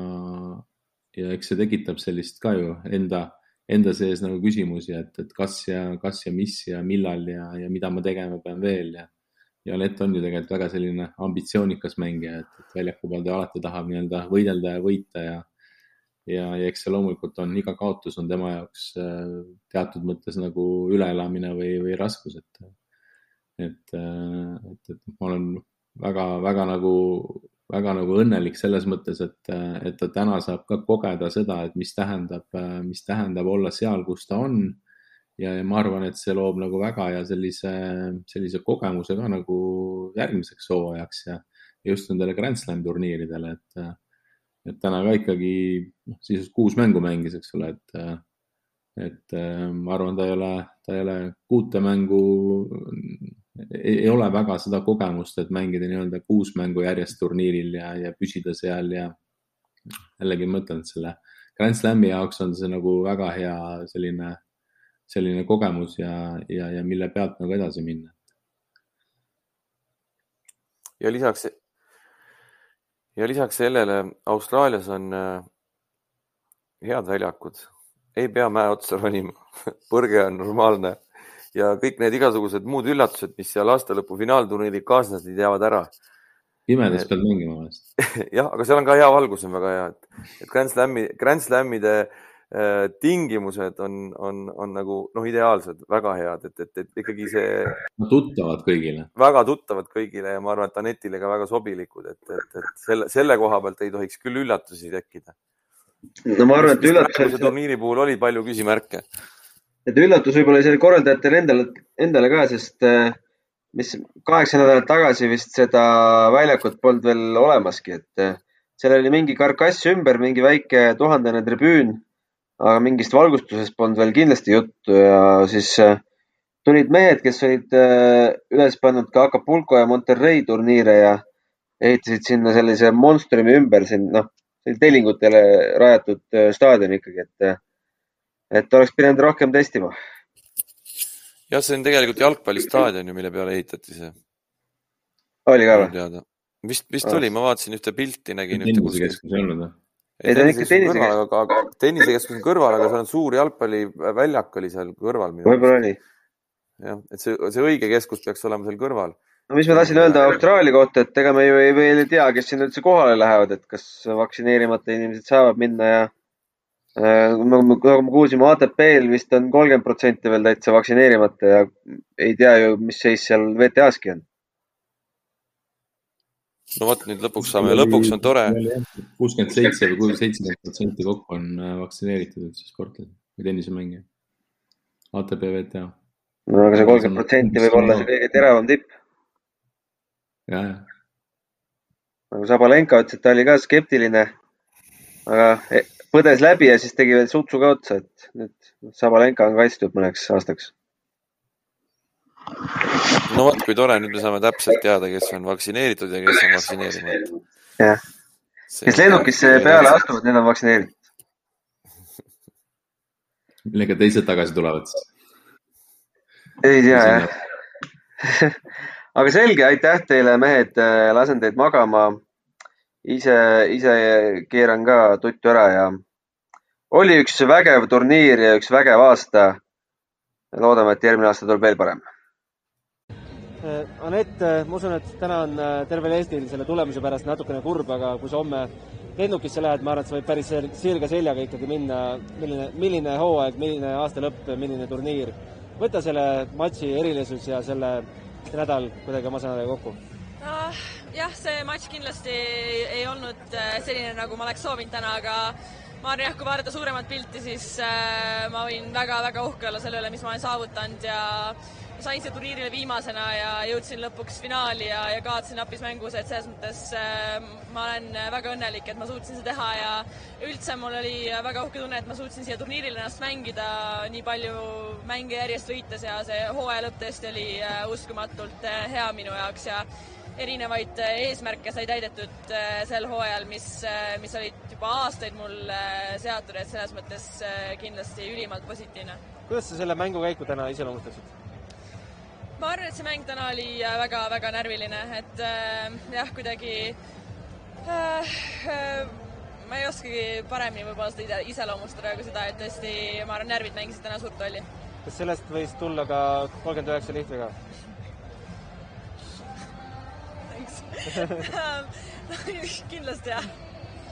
ja 1.17 1.31
eks 1.35 1.51
see 1.51 1.61
tekitab 1.63 2.01
sellist 2.03 2.41
ka 2.43 2.53
ju 2.57 2.75
enda, 2.91 3.25
enda 3.71 3.93
sees 3.95 4.23
nagu 4.23 4.41
küsimusi, 4.43 4.95
et, 4.97 5.15
et 5.23 5.33
kas 5.35 5.61
ja, 5.69 5.85
kas 6.01 6.25
ja 6.25 6.35
mis 6.35 6.57
ja 6.67 6.81
millal 6.85 7.23
ja, 7.29 7.51
ja 7.63 7.71
mida 7.71 7.91
ma 7.93 8.03
tegema 8.03 8.41
pean 8.43 8.59
veel 8.63 8.95
ja, 8.99 9.05
ja 9.67 9.77
Lett 9.77 10.01
on 10.01 10.15
ju 10.15 10.23
tegelikult 10.23 10.57
väga 10.57 10.69
selline 10.73 11.07
ambitsioonikas 11.21 11.97
mängija, 12.01 12.41
et, 12.41 12.59
et 12.63 12.75
väljaku 12.79 13.11
peal 13.11 13.25
ta 13.25 13.37
alati 13.37 13.63
tahab 13.63 13.89
nii-öelda 13.89 14.25
võidelda 14.31 14.75
ja 14.75 14.83
võita 14.83 15.25
ja, 15.25 15.39
ja, 16.27 16.45
ja 16.59 16.69
eks 16.69 16.85
see 16.85 16.93
loomulikult 16.93 17.39
on, 17.43 17.55
iga 17.61 17.75
kaotus 17.79 18.17
on 18.21 18.29
tema 18.31 18.55
jaoks 18.55 18.91
äh, 19.01 19.35
teatud 19.71 20.05
mõttes 20.07 20.39
nagu 20.41 20.67
üleelamine 20.91 21.53
või, 21.57 21.75
või 21.85 21.97
raskus, 21.99 22.39
et 22.41 22.63
et, 23.67 23.93
äh, 23.97 24.71
et, 24.71 24.93
et 24.95 25.15
ma 25.19 25.30
olen 25.30 25.47
väga-väga 26.02 26.67
nagu, 26.69 26.93
väga 27.71 27.95
nagu 27.97 28.19
õnnelik 28.24 28.58
selles 28.60 28.88
mõttes, 28.89 29.21
et, 29.24 29.52
et 29.88 29.97
ta 30.00 30.10
täna 30.13 30.39
saab 30.43 30.65
ka 30.69 30.82
kogeda 30.88 31.30
seda, 31.34 31.62
et 31.65 31.76
mis 31.80 31.93
tähendab, 31.95 32.47
mis 32.86 33.04
tähendab 33.08 33.47
olla 33.47 33.71
seal, 33.76 34.06
kus 34.08 34.28
ta 34.28 34.39
on. 34.45 34.63
ja, 35.41 35.56
ja 35.58 35.63
ma 35.65 35.80
arvan, 35.80 36.04
et 36.06 36.19
see 36.19 36.36
loob 36.38 36.60
nagu 36.62 36.80
väga 36.80 37.08
hea 37.13 37.21
sellise, 37.26 37.71
sellise 38.30 38.60
kogemuse 38.65 39.15
ka 39.17 39.30
nagu 39.32 39.58
järgmiseks 40.17 40.67
hooajaks 40.69 41.24
ja 41.28 41.38
just 41.88 42.12
nendele 42.12 42.36
Grand 42.38 42.60
Slam 42.60 42.84
turniiridele, 42.86 43.56
et, 43.56 43.86
et 44.69 44.78
täna 44.82 45.00
ka 45.06 45.15
ikkagi 45.17 45.54
noh, 46.12 46.19
siis 46.21 46.52
kuus 46.54 46.76
mängu 46.78 47.02
mängis, 47.04 47.39
eks 47.39 47.56
ole, 47.58 47.74
et 47.76 48.04
et 49.02 49.34
ma 49.71 49.95
arvan, 49.95 50.17
ta 50.17 50.26
ei 50.28 50.34
ole, 50.36 50.52
ta 50.84 50.93
ei 50.93 51.02
ole 51.06 51.15
kuute 51.47 51.80
mängu 51.80 52.21
ei 53.77 54.10
ole 54.10 54.27
väga 54.34 54.57
seda 54.60 54.81
kogemust, 54.86 55.38
et 55.39 55.51
mängida 55.53 55.88
nii-öelda 55.88 56.21
kuus 56.27 56.53
mängu 56.60 56.84
järjest 56.86 57.19
turniiril 57.19 57.75
ja, 57.77 57.93
ja 57.95 58.13
püsida 58.17 58.53
seal 58.57 58.91
ja 58.95 59.10
jällegi 60.19 60.47
ma 60.47 60.62
ütlen, 60.62 60.81
et 60.81 60.91
selle 60.91 61.15
Grand 61.57 61.77
Slami 61.77 62.10
jaoks 62.12 62.41
on 62.43 62.55
see 62.57 62.69
nagu 62.71 62.97
väga 63.05 63.29
hea 63.36 63.55
selline, 63.91 64.34
selline 65.10 65.45
kogemus 65.47 65.97
ja, 65.99 66.13
ja, 66.49 66.71
ja 66.75 66.84
mille 66.84 67.10
pealt 67.13 67.39
nagu 67.43 67.55
edasi 67.57 67.84
minna. 67.86 68.12
ja 71.01 71.12
lisaks, 71.12 71.47
ja 73.17 73.27
lisaks 73.27 73.57
sellele 73.57 74.03
Austraalias 74.25 74.89
on 74.89 75.13
äh, 75.13 75.45
head 76.86 77.07
väljakud, 77.07 77.57
ei 78.15 78.29
pea 78.29 78.49
mäe 78.49 78.69
otsa 78.69 78.99
ronima. 79.01 79.34
Põrge 79.91 80.25
on 80.25 80.38
normaalne 80.41 80.95
ja 81.57 81.73
kõik 81.81 81.99
need 82.01 82.15
igasugused 82.17 82.65
muud 82.67 82.87
üllatused, 82.91 83.35
mis 83.39 83.51
seal 83.51 83.69
aastalõpu 83.73 84.17
finaalturniiril 84.19 84.85
kaasnesid, 84.87 85.37
jäävad 85.37 85.67
ära. 85.67 85.83
pimedas 86.67 87.07
pead 87.09 87.23
mängima 87.25 87.61
vahest. 87.61 87.85
jah, 88.37 88.47
aga 88.47 88.67
seal 88.67 88.81
on 88.81 88.87
ka 88.87 88.97
hea 88.99 89.11
valgus 89.11 89.45
on 89.47 89.55
väga 89.57 89.71
hea, 89.75 89.87
et, 89.93 90.27
et 90.45 90.51
Grand 90.51 90.71
Slami, 90.71 91.07
Grand 91.19 91.43
Slamide 91.43 91.93
äh, 91.99 92.85
tingimused 93.03 93.81
on, 93.83 93.99
on, 94.15 94.45
on 94.55 94.73
nagu 94.77 95.01
noh, 95.17 95.27
ideaalsed, 95.27 95.83
väga 95.91 96.15
head, 96.21 96.47
et, 96.47 96.65
et, 96.65 96.83
et 96.85 97.03
ikkagi 97.03 97.27
see. 97.33 97.45
tuttavad 98.13 98.63
kõigile. 98.67 99.09
väga 99.19 99.43
tuttavad 99.51 99.91
kõigile 99.91 100.37
ja 100.37 100.43
ma 100.43 100.55
arvan, 100.55 100.71
et 100.71 100.81
Anetile 100.83 101.19
ka 101.19 101.35
väga 101.35 101.49
sobilikud, 101.51 102.07
et, 102.13 102.21
et, 102.29 102.59
et 102.63 102.85
selle, 102.87 103.11
selle 103.11 103.39
koha 103.41 103.59
pealt 103.65 103.83
ei 103.83 103.91
tohiks 103.91 104.23
küll 104.23 104.45
üllatusi 104.45 104.93
tekkida. 104.93 105.35
no 106.31 106.47
ma 106.47 106.63
arvan, 106.63 106.79
et 106.79 106.89
üllatused. 106.93 107.39
turniiri 107.41 107.79
puhul 107.81 108.05
oli 108.07 108.19
palju 108.21 108.47
küsimärke 108.47 109.03
et 109.87 109.97
üllatus 109.97 110.35
võib-olla 110.37 110.61
isegi 110.61 110.79
korraldajatele 110.81 111.41
endale, 111.41 111.65
endale 111.99 112.29
ka, 112.33 112.45
sest 112.51 112.85
äh, 112.87 113.13
mis 113.77 113.95
kaheksa 114.27 114.59
nädalat 114.61 114.87
tagasi 114.89 115.29
vist 115.31 115.55
seda 115.57 115.83
väljakut 116.33 116.77
polnud 116.83 117.07
veel 117.07 117.39
olemaski, 117.41 117.97
et 118.01 118.23
äh, 118.23 118.37
seal 118.81 118.97
oli 118.97 119.13
mingi 119.13 119.35
karkass 119.37 119.87
ümber, 119.91 120.19
mingi 120.21 120.43
väike 120.45 120.91
tuhandene 120.99 121.43
tribüün, 121.47 121.95
aga 122.61 122.77
mingist 122.83 123.13
valgustusest 123.17 123.75
polnud 123.77 123.97
veel 124.01 124.13
kindlasti 124.13 124.53
juttu 124.53 124.97
ja 124.97 125.21
siis 125.49 125.73
äh, 125.81 125.97
tulid 126.65 126.93
mehed, 126.93 127.23
kes 127.25 127.41
olid 127.47 127.73
üles 127.73 128.75
pannud 128.77 129.07
ka 129.13 129.25
Acapulco 129.31 129.79
ja 129.79 129.87
Monterrey 129.89 130.43
turniire 130.45 130.93
ja 130.99 131.15
ehitasid 131.81 132.27
sinna 132.27 132.53
sellise 132.53 132.91
monstrumi 132.93 133.55
ümber, 133.57 133.87
siin 133.89 134.03
noh, 134.13 134.27
tellingutele 134.77 135.41
rajatud 135.81 136.21
staadion 136.53 136.93
ikkagi, 136.99 137.25
et 137.25 137.55
et 138.51 138.73
oleks 138.77 138.95
pidanud 138.97 139.23
rohkem 139.27 139.53
testima. 139.53 139.91
jah, 141.51 141.63
see 141.63 141.77
on 141.77 141.85
tegelikult 141.87 142.19
jalgpallistaadion 142.23 143.07
ju, 143.07 143.15
mille 143.17 143.31
peale 143.33 143.55
ehitati 143.57 143.97
see. 143.97 144.11
oli 145.51 145.69
ka 145.69 145.79
või? 145.85 146.25
vist, 146.67 146.87
vist 146.93 147.09
oli, 147.11 147.31
ma 147.33 147.47
vaatasin 147.47 147.77
ühte 147.79 147.95
pilti, 147.97 148.35
nägin 148.37 148.65
tennisekeskus 148.67 149.31
ei 149.31 149.39
olnud 149.39 149.63
või? 149.63 149.71
ei, 150.21 150.35
ta 150.35 150.45
on 150.45 150.53
ikka 150.53 150.69
tennisekeskus. 150.69 151.73
tennisekeskus 151.81 152.37
on 152.37 152.45
kõrval, 152.45 152.77
aga 152.77 152.91
seal 152.91 153.01
on 153.01 153.09
suur 153.09 153.39
jalgpalliväljak 153.39 154.61
oli 154.61 154.71
seal 154.73 154.93
kõrval. 154.93 155.35
võib-olla 155.47 155.81
oli. 155.81 155.95
jah, 156.85 157.03
et 157.11 157.23
see, 157.23 157.35
see 157.55 157.67
õige 157.71 157.91
keskus 157.91 158.23
peaks 158.25 158.49
olema 158.49 158.67
seal 158.67 158.79
kõrval. 158.81 159.15
no 159.49 159.59
mis 159.59 159.69
ma 159.71 159.79
tahtsin 159.79 160.01
öelda 160.03 160.27
Austraalia 160.29 160.75
kohta, 160.75 161.05
et 161.05 161.23
ega 161.23 161.33
me 161.35 161.47
ju 161.47 161.59
ei, 161.63 161.75
veel 161.77 162.03
ei 162.03 162.09
tea, 162.11 162.27
kes 162.35 162.51
sinna 162.51 162.67
üldse 162.67 162.83
kohale 162.85 163.15
lähevad, 163.19 163.57
et 163.57 163.65
kas 163.71 163.85
vaktsineerimata 164.21 164.93
inimesed 164.97 165.31
saavad 165.33 165.61
minna 165.61 165.93
ja 165.95 166.01
nagu 166.95 167.62
me 167.63 167.77
kuulsime, 167.82 168.49
ATP-l 168.51 169.08
vist 169.12 169.32
on 169.38 169.47
kolmkümmend 169.54 169.86
protsenti 169.86 170.32
veel 170.32 170.43
täitsa 170.43 170.73
vaktsineerimata 170.75 171.54
ja 171.54 171.62
ei 172.19 172.36
tea 172.36 172.58
ju, 172.65 172.75
mis 172.82 172.99
seis 172.99 173.23
seal 173.30 173.47
WTA-ski 173.54 174.15
on 174.15 174.25
no 176.80 176.88
vot, 176.88 177.04
nüüd 177.10 177.23
lõpuks 177.25 177.51
saame, 177.51 177.73
lõpuks 177.75 178.12
on 178.15 178.21
tore. 178.23 178.45
kuuskümmend 179.19 179.56
seitse 179.56 179.89
või 179.99 180.15
seitsekümmend 180.19 180.62
protsenti 180.63 181.08
kokku 181.08 181.36
on 181.38 181.49
äh, 181.60 181.73
vaktsineeritud 181.82 182.47
üldse 182.47 182.67
sportlased 182.69 183.12
või 183.12 183.47
tennisemängijad. 183.47 184.06
ATP 185.19 185.43
WTA. 185.43 185.84
no 186.51 186.67
aga 186.67 186.80
see 186.80 186.88
kolmkümmend 186.88 187.19
protsenti 187.19 187.63
võib 187.65 187.77
olla 187.82 187.97
see 187.99 188.08
kõige 188.12 188.32
teravam 188.36 188.69
tipp. 188.69 188.86
ja, 190.51 190.62
ja. 190.62 190.77
nagu 192.36 192.47
Sabalenka 192.54 193.01
ütles, 193.04 193.19
et 193.19 193.25
ta 193.25 193.36
oli 193.36 193.47
ka 193.47 193.58
skeptiline, 193.60 194.25
aga 195.27 195.49
e, 195.75 195.84
põdes 196.13 196.43
läbi 196.43 196.69
ja 196.69 196.78
siis 196.82 196.95
tegi 196.97 197.15
veel 197.17 197.30
sutsu 197.32 197.60
ka 197.62 197.74
otsa, 197.76 198.00
et 198.02 198.30
nüüd 198.38 198.93
Sabalenka 198.97 199.47
on 199.47 199.58
kaitstud 199.60 199.95
mõneks 199.97 200.26
aastaks 200.36 200.71
no 203.36 203.45
vot, 203.47 203.62
kui 203.65 203.78
tore, 203.78 204.00
nüüd 204.02 204.15
me 204.15 204.24
saame 204.24 204.41
täpselt 204.43 204.82
teada, 204.84 205.10
kes 205.12 205.30
on 205.38 205.45
vaktsineeritud 205.50 206.15
ja 206.15 206.24
kes 206.26 206.41
on 206.45 206.56
vaktsineerimata. 206.58 207.43
jah, 207.82 208.10
kes 208.82 209.00
lennukisse 209.04 209.54
peale 209.65 209.93
astuvad, 209.93 210.28
need 210.28 210.41
on 210.41 210.47
vaktsineeritud. 210.50 210.97
millega 213.71 214.00
teised 214.00 214.28
tagasi 214.28 214.58
tulevad 214.58 214.89
siis? 214.89 215.08
ei 216.65 216.82
tea 216.86 217.06
jah 217.13 217.39
aga 219.19 219.32
selge, 219.34 219.65
aitäh 219.65 220.04
teile, 220.08 220.36
mehed, 220.41 220.78
lasen 221.15 221.41
teid 221.41 221.58
magama. 221.60 222.10
Ise, 223.07 223.35
ise 223.73 223.93
keeran 224.49 224.85
ka 224.85 225.17
tuttu 225.21 225.49
ära 225.49 225.67
ja 225.73 225.91
oli 226.91 227.19
üks 227.23 227.41
vägev 227.47 227.87
turniir 227.89 228.39
ja 228.39 228.55
üks 228.59 228.71
vägev 228.71 228.99
aasta. 228.99 229.55
loodame, 230.57 230.91
et 230.91 231.03
järgmine 231.03 231.27
aasta 231.27 231.45
tuleb 231.45 231.61
veel 231.61 231.77
parem 231.77 232.01
Äh, 233.63 233.85
Anett, 234.01 234.41
äh, 234.41 234.63
ma 234.65 234.75
usun, 234.79 234.95
et 234.97 235.09
täna 235.21 235.43
on 235.45 235.51
äh, 235.61 235.83
tervel 235.85 236.15
Eestil 236.15 236.47
selle 236.49 236.65
tulemuse 236.65 237.01
pärast 237.03 237.27
natukene 237.29 237.59
kurb, 237.61 237.91
aga 237.93 238.15
kui 238.17 238.29
sa 238.31 238.39
homme 238.39 238.61
lennukisse 239.19 239.61
lähed, 239.61 239.83
ma 239.85 239.91
arvan, 239.93 240.01
et 240.01 240.09
sa 240.09 240.15
võid 240.15 240.25
päris 240.25 240.49
sirge 240.79 241.09
seljaga 241.11 241.43
ikkagi 241.45 241.69
minna, 241.69 241.99
milline, 242.39 242.71
milline 242.81 243.13
hooaeg, 243.21 243.59
milline 243.61 243.91
aasta 243.99 244.23
lõpp, 244.25 244.49
milline 244.57 244.89
turniir. 244.89 245.29
võta 245.77 246.01
selle 246.01 246.25
matši 246.57 246.89
erilisus 247.03 247.45
ja 247.51 247.61
selle 247.65 247.91
nädal 248.49 248.89
kuidagi 249.05 249.29
oma 249.29 249.43
sõnadega 249.45 249.77
kokku 249.77 249.93
uh,. 249.93 250.81
Jah, 251.15 251.36
see 251.36 251.62
matš 251.67 251.89
kindlasti 251.91 252.34
ei 252.97 253.06
olnud 253.10 253.56
selline, 253.86 254.15
nagu 254.17 254.39
ma 254.39 254.47
oleks 254.47 254.63
soovinud 254.65 254.93
täna, 254.93 255.15
aga 255.19 255.36
ma 256.02 256.15
arvan 256.15 256.26
jah, 256.26 256.38
kui 256.38 256.47
vaadata 256.47 256.74
suuremat 256.74 257.10
pilti, 257.10 257.43
siis 257.43 257.76
äh, 257.86 258.47
ma 258.54 258.65
võin 258.69 258.89
väga-väga 258.95 259.45
uhke 259.45 259.69
olla 259.69 259.82
selle 259.84 260.02
üle, 260.02 260.10
mis 260.13 260.24
ma 260.26 260.34
olen 260.34 260.43
saavutanud 260.43 261.06
ja 261.06 261.21
sain 262.02 262.17
siia 262.17 262.34
turniirile 262.34 262.71
viimasena 262.74 263.26
ja 263.36 263.50
jõudsin 263.69 264.00
lõpuks 264.02 264.39
finaali 264.41 264.88
ja, 264.88 265.04
ja 265.13 265.19
kaotasin 265.21 265.60
napis 265.62 265.84
mängus, 265.86 266.15
et 266.17 266.30
selles 266.32 266.47
mõttes 266.50 266.80
äh, 266.97 267.36
ma 267.76 267.84
olen 267.91 268.08
väga 268.34 268.56
õnnelik, 268.56 268.89
et 268.89 268.97
ma 268.97 269.06
suutsin 269.10 269.38
seda 269.38 269.52
teha 269.52 269.67
ja 269.78 269.91
üldse 270.47 270.78
mul 270.82 270.97
oli 271.04 271.13
väga 271.50 271.67
uhke 271.67 271.84
tunne, 271.84 272.00
et 272.02 272.10
ma 272.10 272.17
suutsin 272.17 272.47
siia 272.47 272.58
turniirile 272.58 272.97
ennast 272.97 273.21
mängida, 273.21 273.67
nii 274.15 274.24
palju 274.26 274.56
mänge 275.12 275.38
järjest 275.38 275.69
võites 275.69 276.08
ja 276.08 276.17
see 276.26 276.41
hooaja 276.50 276.88
lõpp 276.88 276.97
tõesti 277.04 277.30
oli 277.30 277.45
äh, 277.62 277.84
uskumatult 277.93 278.65
äh, 278.65 278.88
hea 278.95 279.06
minu 279.17 279.38
jaoks 279.38 279.69
ja 279.69 279.84
erinevaid 280.43 281.01
äh, 281.01 281.19
eesmärke 281.27 281.73
sai 281.75 281.86
täidetud 281.89 282.54
äh, 282.56 282.82
sel 282.89 283.08
hooajal, 283.12 283.45
mis, 283.49 283.67
äh, 283.88 284.15
mis 284.23 284.34
olid 284.39 284.73
juba 284.73 284.95
aastaid 285.06 285.38
mul 285.38 285.60
seatud, 286.21 286.58
et 286.58 286.71
selles 286.71 286.95
mõttes 286.97 287.27
kindlasti 287.82 288.32
ülimalt 288.34 288.65
positiivne. 288.67 289.19
kuidas 289.47 289.69
sa 289.69 289.77
selle 289.84 289.95
mängukäiku 289.95 290.47
täna 290.47 290.67
iseloomustaksid? 290.73 291.38
ma 292.62 292.75
arvan, 292.75 292.91
et 292.91 292.97
see 292.97 293.06
mäng 293.06 293.23
täna 293.25 293.47
oli 293.49 293.67
väga-väga 293.82 294.51
närviline, 294.54 295.01
et 295.17 295.39
äh, 295.41 295.95
jah, 296.13 296.30
kuidagi 296.38 296.73
äh, 297.89 298.36
äh, 298.69 299.08
ma 299.69 299.80
ei 299.80 299.88
oskagi 299.89 300.25
paremini 300.49 300.86
võib-olla 300.91 301.10
seda 301.15 301.39
iseloomustada 301.49 302.13
kui 302.19 302.27
seda, 302.27 302.45
et 302.51 302.60
tõesti, 302.62 302.93
ma 303.25 303.39
arvan, 303.39 303.49
närvid 303.56 303.77
mängisid 303.77 304.06
täna 304.06 304.19
suurt 304.21 304.45
rolli. 304.45 304.62
kas 305.06 305.17
sellest 305.17 305.49
võis 305.49 305.73
tulla 305.80 306.06
ka 306.06 306.19
kolmkümmend 306.62 306.93
üheksa 306.93 307.17
lihtviga 307.17 307.49
kindlasti 312.91 313.29
jah 313.33 313.49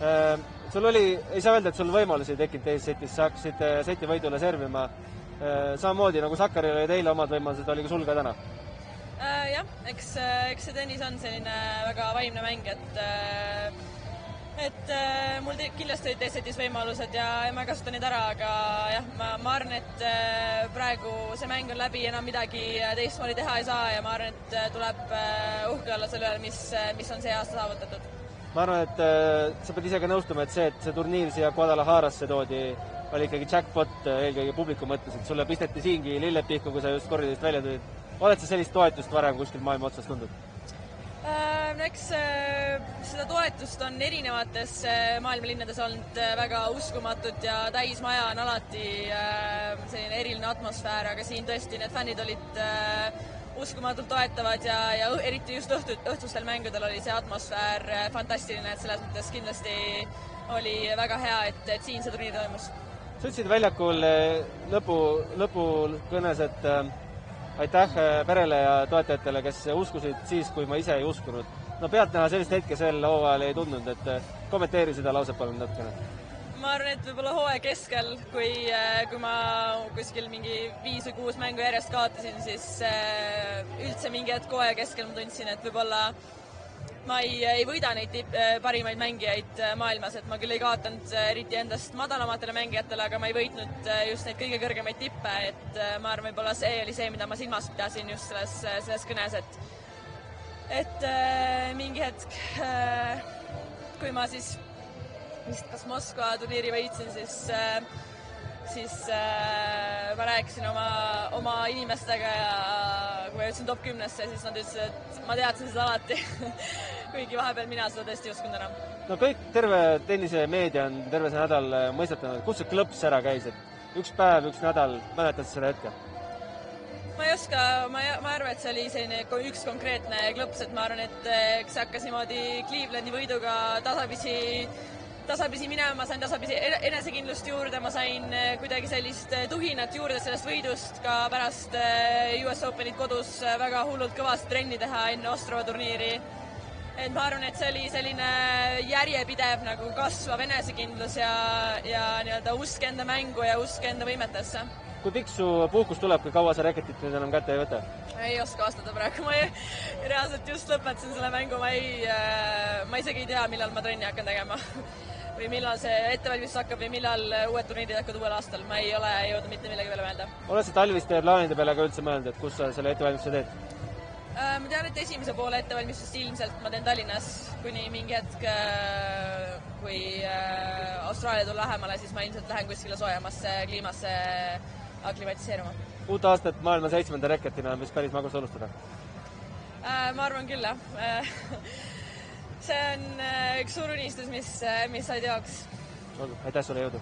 äh,. 0.01 0.39
sul 0.73 0.85
oli, 0.85 1.05
ei 1.33 1.41
saa 1.41 1.55
öelda, 1.57 1.69
et 1.69 1.77
sul 1.77 1.91
võimalusi 1.93 2.35
ei 2.35 2.43
tekkinud 2.43 2.65
teises 2.65 2.91
setis, 2.91 3.15
sa 3.15 3.29
hakkasid 3.29 3.63
äh, 3.65 3.79
seti 3.85 4.09
võidule 4.09 4.39
servima 4.41 4.87
Äh, 5.39 5.77
samamoodi 5.79 6.19
nagu 6.19 6.35
Sakaril 6.35 6.75
olid 6.75 6.91
eile 6.91 7.13
omad 7.13 7.31
võimalused, 7.31 7.67
oli 7.71 7.85
ka 7.85 7.89
sul 7.93 8.01
ka 8.03 8.15
täna? 8.17 8.33
Äh, 9.23 9.45
jah, 9.53 9.69
eks, 9.87 10.09
äh, 10.19 10.49
eks 10.51 10.65
see 10.67 10.75
tennis 10.75 11.03
on 11.05 11.15
selline 11.21 11.53
väga 11.85 12.09
vaimne 12.17 12.43
mäng, 12.43 12.67
et 12.67 12.99
et 14.65 14.91
mul 15.45 15.57
kindlasti 15.77 16.11
olid 16.11 16.21
teises 16.23 16.59
võimalused 16.59 17.15
ja, 17.15 17.27
ja 17.47 17.55
ma 17.55 17.65
kasutan 17.67 17.95
neid 17.95 18.05
ära, 18.09 18.21
aga 18.33 18.51
jah, 18.93 19.09
ma, 19.19 19.31
ma 19.43 19.55
arvan, 19.55 19.75
et 19.79 20.05
praegu 20.75 21.15
see 21.39 21.49
mäng 21.51 21.71
on 21.71 21.79
läbi, 21.79 22.05
enam 22.09 22.27
midagi 22.27 22.63
teistmoodi 22.99 23.37
teha 23.39 23.57
ei 23.59 23.67
saa 23.67 23.89
ja 23.95 24.03
ma 24.05 24.15
arvan, 24.17 24.35
et 24.35 24.75
tuleb 24.75 25.17
uhke 25.73 25.95
olla 25.95 26.11
selle 26.11 26.29
üle, 26.29 26.43
mis, 26.45 26.61
mis 26.99 27.11
on 27.15 27.23
see 27.23 27.33
aasta 27.35 27.57
saavutatud. 27.57 28.07
ma 28.55 28.65
arvan, 28.67 28.85
et 28.87 29.65
sa 29.65 29.75
pead 29.75 29.91
ise 29.91 30.03
ka 30.03 30.11
nõustuma, 30.11 30.47
et 30.47 30.55
see, 30.55 30.69
et 30.73 30.87
see 30.87 30.95
turniir 30.95 31.31
siia 31.35 31.51
Guadalajarasse 31.55 32.27
toodi, 32.27 32.63
oli 33.13 33.25
ikkagi 33.25 33.47
jackpot 33.51 34.07
äh, 34.07 34.27
eelkõige 34.27 34.53
publiku 34.57 34.89
mõttes, 34.89 35.15
et 35.15 35.25
sulle 35.27 35.45
pisteti 35.49 35.81
siingi 35.85 36.19
lilled 36.21 36.45
pihku, 36.49 36.73
kui 36.73 36.83
sa 36.83 36.93
just 36.93 37.09
koridorist 37.09 37.43
välja 37.43 37.61
tulid. 37.65 37.89
oled 38.19 38.39
sa 38.41 38.51
sellist 38.51 38.73
toetust 38.75 39.13
varem 39.13 39.37
kuskil 39.37 39.63
maailma 39.65 39.89
otsas 39.89 40.05
tundnud? 40.09 40.48
Äh, 41.69 41.85
eks 41.85 42.05
äh, 42.17 42.79
seda 43.05 43.25
toetust 43.29 43.81
on 43.85 43.99
erinevates 44.01 44.71
maailma 45.21 45.49
linnades 45.51 45.79
olnud 45.83 46.17
väga 46.39 46.61
uskumatut 46.73 47.43
ja 47.45 47.57
täismaja 47.73 48.29
on 48.31 48.39
alati 48.41 48.85
selline 49.91 50.17
eriline 50.21 50.47
atmosfäär, 50.49 51.11
aga 51.11 51.25
siin 51.27 51.45
tõesti 51.45 51.77
need 51.81 51.93
fännid 51.93 52.21
olid 52.23 52.59
uskumatult 53.59 54.09
toetavad 54.09 54.65
ja, 54.65 54.77
ja 54.97 55.09
eriti 55.27 55.57
just 55.59 55.71
õhtu, 55.75 55.97
õhtustel 56.09 56.47
mängudel 56.47 56.87
oli 56.87 57.01
see 57.05 57.13
atmosfäär 57.13 57.85
fantastiline, 58.15 58.73
et 58.73 58.81
selles 58.81 59.03
mõttes 59.03 59.29
kindlasti 59.35 59.75
oli 60.55 60.77
väga 60.97 61.19
hea, 61.21 61.39
et, 61.51 61.61
et 61.75 61.85
siin 61.85 62.01
see 62.01 62.15
turniir 62.15 62.33
toimus. 62.33 62.69
Sa 63.19 63.27
ütlesid 63.27 63.51
väljakul 63.51 64.01
lõpu, 64.71 64.97
lõpukõnes, 65.37 66.41
et 66.47 66.65
äh, 66.65 66.89
aitäh 67.59 67.97
eh, 67.97 68.25
perele 68.27 68.61
ja 68.61 68.75
toetajatele, 68.89 69.41
kes 69.43 69.65
uskusid 69.73 70.23
siis, 70.29 70.51
kui 70.55 70.67
ma 70.69 70.79
ise 70.79 70.95
ei 70.95 71.03
uskunud. 71.03 71.45
no 71.79 71.89
pealtnäha 71.89 72.29
sellist 72.29 72.51
hetke 72.51 72.75
sel 72.75 73.03
hooajal 73.05 73.45
ei 73.47 73.53
tundnud, 73.55 73.87
et 73.87 74.31
kommenteeri 74.51 74.93
seda 74.95 75.13
lauset 75.15 75.37
palun 75.37 75.59
natukene. 75.59 75.91
ma 76.59 76.73
arvan, 76.75 76.91
et 76.95 77.05
võib-olla 77.07 77.35
hooaja 77.35 77.59
keskel, 77.63 78.09
kui, 78.33 78.49
kui 79.11 79.21
ma 79.23 79.35
kuskil 79.95 80.27
mingi 80.31 80.57
viis 80.83 81.07
või 81.07 81.15
kuus 81.21 81.39
mängu 81.39 81.63
järjest 81.63 81.91
kaotasin, 81.93 82.41
siis 82.43 82.67
üldse 83.79 84.11
mingi 84.11 84.35
hetk 84.35 84.51
hooaja 84.51 84.75
keskel 84.79 85.07
ma 85.07 85.15
tundsin, 85.19 85.51
et 85.53 85.63
võib-olla 85.63 86.09
ma 87.09 87.19
ei, 87.25 87.39
ei 87.47 87.65
võida 87.65 87.91
neid 87.97 88.11
tipp, 88.13 88.35
äh, 88.37 88.57
parimaid 88.63 88.99
mängijaid 89.01 89.63
äh, 89.63 89.73
maailmas, 89.79 90.19
et 90.19 90.29
ma 90.29 90.37
küll 90.41 90.53
ei 90.53 90.61
kaotanud 90.61 91.09
äh, 91.15 91.31
eriti 91.33 91.57
endast 91.57 91.97
madalamatele 91.97 92.53
mängijatele, 92.55 93.07
aga 93.09 93.19
ma 93.21 93.31
ei 93.31 93.35
võitnud 93.37 93.89
just 94.11 94.29
neid 94.29 94.37
kõige 94.39 94.61
kõrgemaid 94.61 95.01
tippe, 95.01 95.35
et 95.49 95.81
ma 96.03 96.13
arvan, 96.13 96.29
võib-olla 96.29 96.53
see 96.57 96.83
oli 96.83 96.93
see, 96.95 97.09
mida 97.13 97.27
ma 97.29 97.37
silmas 97.39 97.69
pidasin 97.73 98.13
just 98.13 98.29
selles, 98.29 98.55
selles 98.85 99.09
kõnes, 99.09 99.37
et 99.41 99.61
et 100.69 101.03
äh, 101.03 101.71
mingi 101.77 102.03
hetk 102.03 102.35
äh,, 102.61 103.23
kui 103.99 104.11
ma 104.13 104.27
siis 104.29 104.53
vist 105.47 105.65
kas 105.71 105.85
Moskva 105.89 106.35
turniiri 106.37 106.69
võitsin, 106.73 107.09
siis 107.15 107.39
äh, 107.53 107.79
siis 108.73 108.95
äh, 109.13 110.15
ma 110.17 110.25
rääkisin 110.29 110.67
oma, 110.69 110.87
oma 111.37 111.55
inimestega 111.71 112.33
ja 112.35 112.51
kui 113.29 113.39
ma 113.39 113.47
jõudsin 113.47 113.69
top 113.69 113.81
kümnesse, 113.85 114.27
siis 114.31 114.45
nad 114.47 114.59
ütlesid, 114.59 114.83
et 114.89 115.21
ma 115.27 115.37
teadsin 115.39 115.71
seda 115.71 115.85
alati 115.87 116.19
kuigi 117.13 117.39
vahepeal 117.39 117.69
mina 117.71 117.87
seda 117.89 118.05
tõesti 118.09 118.29
ei 118.29 118.35
uskunud 118.35 118.59
enam. 118.59 118.75
no 119.09 119.17
kõik, 119.23 119.47
terve 119.55 119.79
tennisemeedia 120.09 120.85
on 120.89 120.99
terve 121.13 121.31
see 121.31 121.41
nädal 121.41 121.71
äh, 121.79 121.87
mõistatanud, 121.97 122.43
kus 122.45 122.61
see 122.61 122.69
klõps 122.73 123.01
ära 123.09 123.21
käis, 123.25 123.49
et 123.49 123.97
üks 123.99 124.13
päev, 124.17 124.51
üks 124.51 124.61
nädal, 124.65 124.99
mäletad 125.17 125.49
seda 125.49 125.73
hetke? 125.73 125.93
ma 127.17 127.25
ei 127.27 127.33
oska, 127.35 127.63
ma 127.91 128.03
ei, 128.03 128.11
ma 128.23 128.31
ei 128.31 128.37
arva, 128.39 128.53
et 128.53 128.61
see 128.63 128.71
oli 128.71 128.85
selline 128.93 129.49
üks 129.49 129.65
konkreetne 129.67 130.21
klõps, 130.37 130.61
et 130.63 130.75
ma 130.75 130.85
arvan, 130.87 131.01
et 131.07 131.33
eks 131.33 131.75
see 131.75 131.83
hakkas 131.83 132.05
niimoodi 132.07 132.43
Clevelandi 132.69 133.15
võiduga 133.17 133.55
tasapisi 133.83 134.37
tasapisi 135.29 135.67
minema, 135.69 135.93
ma 135.93 136.05
sain 136.09 136.21
tasapisi 136.21 136.55
enesekindlust 136.87 137.45
juurde, 137.47 137.77
ma 137.83 137.91
sain 137.93 138.25
eh, 138.33 138.55
kuidagi 138.61 138.89
sellist 138.89 139.33
eh, 139.37 139.45
tuhinat 139.51 139.93
juurde 139.93 140.17
sellest 140.23 140.47
võidust 140.47 140.97
ka 141.03 141.19
pärast 141.29 141.75
eh, 141.77 142.39
US 142.47 142.63
Openit 142.65 142.97
kodus 142.97 143.35
väga 143.61 143.83
hullult 143.85 144.15
kõvasti 144.17 144.49
trenni 144.49 144.79
teha 144.81 145.03
enne 145.13 145.29
Ostrova 145.29 145.61
turniiri. 145.67 146.15
et 146.99 147.13
ma 147.13 147.27
arvan, 147.27 147.45
et 147.45 147.55
see 147.55 147.69
oli 147.69 147.85
selline 147.93 148.29
järjepidev 148.89 149.61
nagu 149.67 149.91
kasvav 149.95 150.41
enesekindlus 150.47 151.19
ja, 151.21 151.31
ja 151.85 152.05
nii-öelda 152.25 152.55
usk 152.57 152.83
enda 152.89 153.05
mängu 153.05 153.45
ja 153.45 153.59
usk 153.61 153.85
enda 153.85 154.09
võimetesse 154.09 154.65
kui 155.03 155.13
pikk 155.15 155.29
su 155.31 155.45
puhkus 155.71 156.01
tuleb, 156.01 156.25
kui 156.25 156.33
kaua 156.33 156.51
sa 156.57 156.65
reketit 156.65 157.05
nüüd 157.05 157.13
enam 157.21 157.29
kätte 157.31 157.53
ei 157.53 157.61
võta? 157.61 157.83
ei 158.17 158.41
oska 158.41 158.65
vastata 158.65 158.91
praegu, 158.97 159.23
ma 159.23 159.37
ei, 159.37 159.45
reaalselt 160.09 160.49
just 160.55 160.73
lõpetasin 160.73 161.13
selle 161.13 161.29
mängu, 161.37 161.61
ma 161.61 161.69
ei, 161.71 162.01
ma 162.89 162.99
isegi 162.99 163.23
ei 163.23 163.29
tea, 163.29 163.45
millal 163.53 163.71
ma 163.77 163.85
trenni 163.85 164.09
hakkan 164.09 164.27
tegema 164.27 164.57
või 165.39 165.49
millal 165.55 165.79
see 165.79 165.95
ettevalmistus 166.13 166.59
hakkab 166.59 166.83
või 166.83 166.91
millal 166.97 167.25
uued 167.53 167.67
turniirid 167.69 167.99
hakkavad 168.01 168.21
uuel 168.21 168.37
aastal, 168.37 168.63
ma 168.69 168.79
ei 168.83 168.93
ole 168.97 169.11
jõudnud 169.31 169.53
mitte 169.53 169.71
millegi 169.71 169.91
peale 169.93 170.07
mõelda. 170.07 170.29
oled 170.51 170.67
sa 170.67 170.77
talviste 170.81 171.21
plaanide 171.25 171.57
peale 171.59 171.75
ka 171.75 171.89
üldse 171.89 172.05
mõelnud, 172.05 172.31
et 172.31 172.41
kus 172.43 172.57
sa 172.59 172.71
selle 172.75 172.95
ettevalmistuse 172.95 173.35
teed? 173.37 173.77
Äh, 174.39 174.55
ma 174.63 174.69
tean, 174.71 174.87
et 174.87 174.99
esimese 175.01 175.33
poole 175.35 175.57
ettevalmistust 175.59 176.15
ilmselt 176.15 176.61
ma 176.63 176.69
teen 176.71 176.85
Tallinnas, 176.85 177.25
kuni 177.63 177.89
mingi 177.91 178.15
hetk, 178.15 178.45
äh, 178.47 179.57
kui 179.81 179.99
äh, 180.23 181.07
Austraalia 181.09 181.47
tuleb 181.47 181.59
lähemale, 181.59 181.97
siis 181.99 182.13
ma 182.15 182.23
ilmselt 182.23 182.47
lähen 182.51 182.69
kuskile 182.69 182.95
soojemasse 182.99 183.55
kliimasse 183.67 184.13
aklimatiseeruma. 185.11 185.75
uut 186.07 186.25
aastat 186.25 186.63
maailma 186.63 186.91
seitsmenda 186.93 187.31
reketina 187.35 187.75
on 187.75 187.83
vist 187.83 187.93
päris 187.93 188.15
magus 188.15 188.35
alustada? 188.35 188.71
ma 190.15 190.25
arvan 190.25 190.47
küll, 190.47 190.63
jah 190.63 190.77
see 192.61 192.81
on 192.93 193.21
äh, 193.23 193.61
üks 193.63 193.77
suur 193.77 193.91
unistus, 193.93 194.29
mis, 194.31 194.49
äh, 194.63 194.87
mis 194.91 195.07
sai 195.07 195.21
teoks. 195.21 195.63
olgu, 196.19 196.35
aitäh 196.45 196.65
sulle, 196.65 196.87
jõudu! 196.87 197.01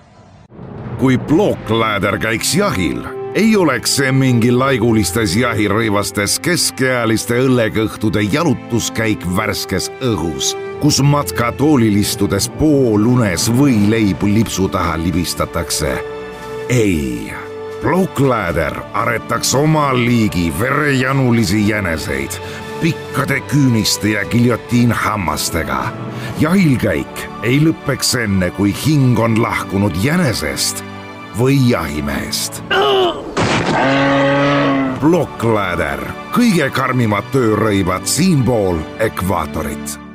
kui 0.97 1.17
plokkläder 1.29 2.17
käiks 2.17 2.55
jahil, 2.57 3.03
ei 3.37 3.51
oleks 3.55 3.97
see 3.99 4.11
mingi 4.11 4.49
laigulistes 4.51 5.35
jahirõivastes 5.37 6.39
keskealiste 6.41 7.37
õllekõhtude 7.45 8.23
jalutuskäik 8.25 9.25
värskes 9.37 9.91
õhus, 10.01 10.55
kus 10.81 10.97
matkatoolil 11.05 11.99
istudes 12.01 12.49
poolunes 12.57 13.45
võileibu 13.53 14.29
lipsu 14.39 14.69
taha 14.73 14.97
libistatakse. 14.97 15.97
ei, 16.69 17.33
plokkläder 17.81 18.81
aretaks 18.93 19.53
oma 19.55 19.91
liigi 19.93 20.49
verejanulisi 20.59 21.67
jäneseid 21.69 22.41
pikkade 22.81 23.39
küüniste 23.39 24.07
ja 24.07 24.25
giljotiinhammastega. 24.25 25.91
jahilkäik 26.39 27.29
ei 27.43 27.59
lõpeks 27.59 28.15
enne, 28.23 28.51
kui 28.51 28.73
hing 28.85 29.19
on 29.19 29.41
lahkunud 29.41 29.95
jänesest 30.03 30.83
või 31.39 31.57
jahimehest. 31.69 32.63
Blockladder, 35.01 36.01
kõige 36.33 36.69
karmimad 36.73 37.29
töörõivad 37.31 38.05
siinpool 38.09 38.81
ekvaatorit 38.99 40.06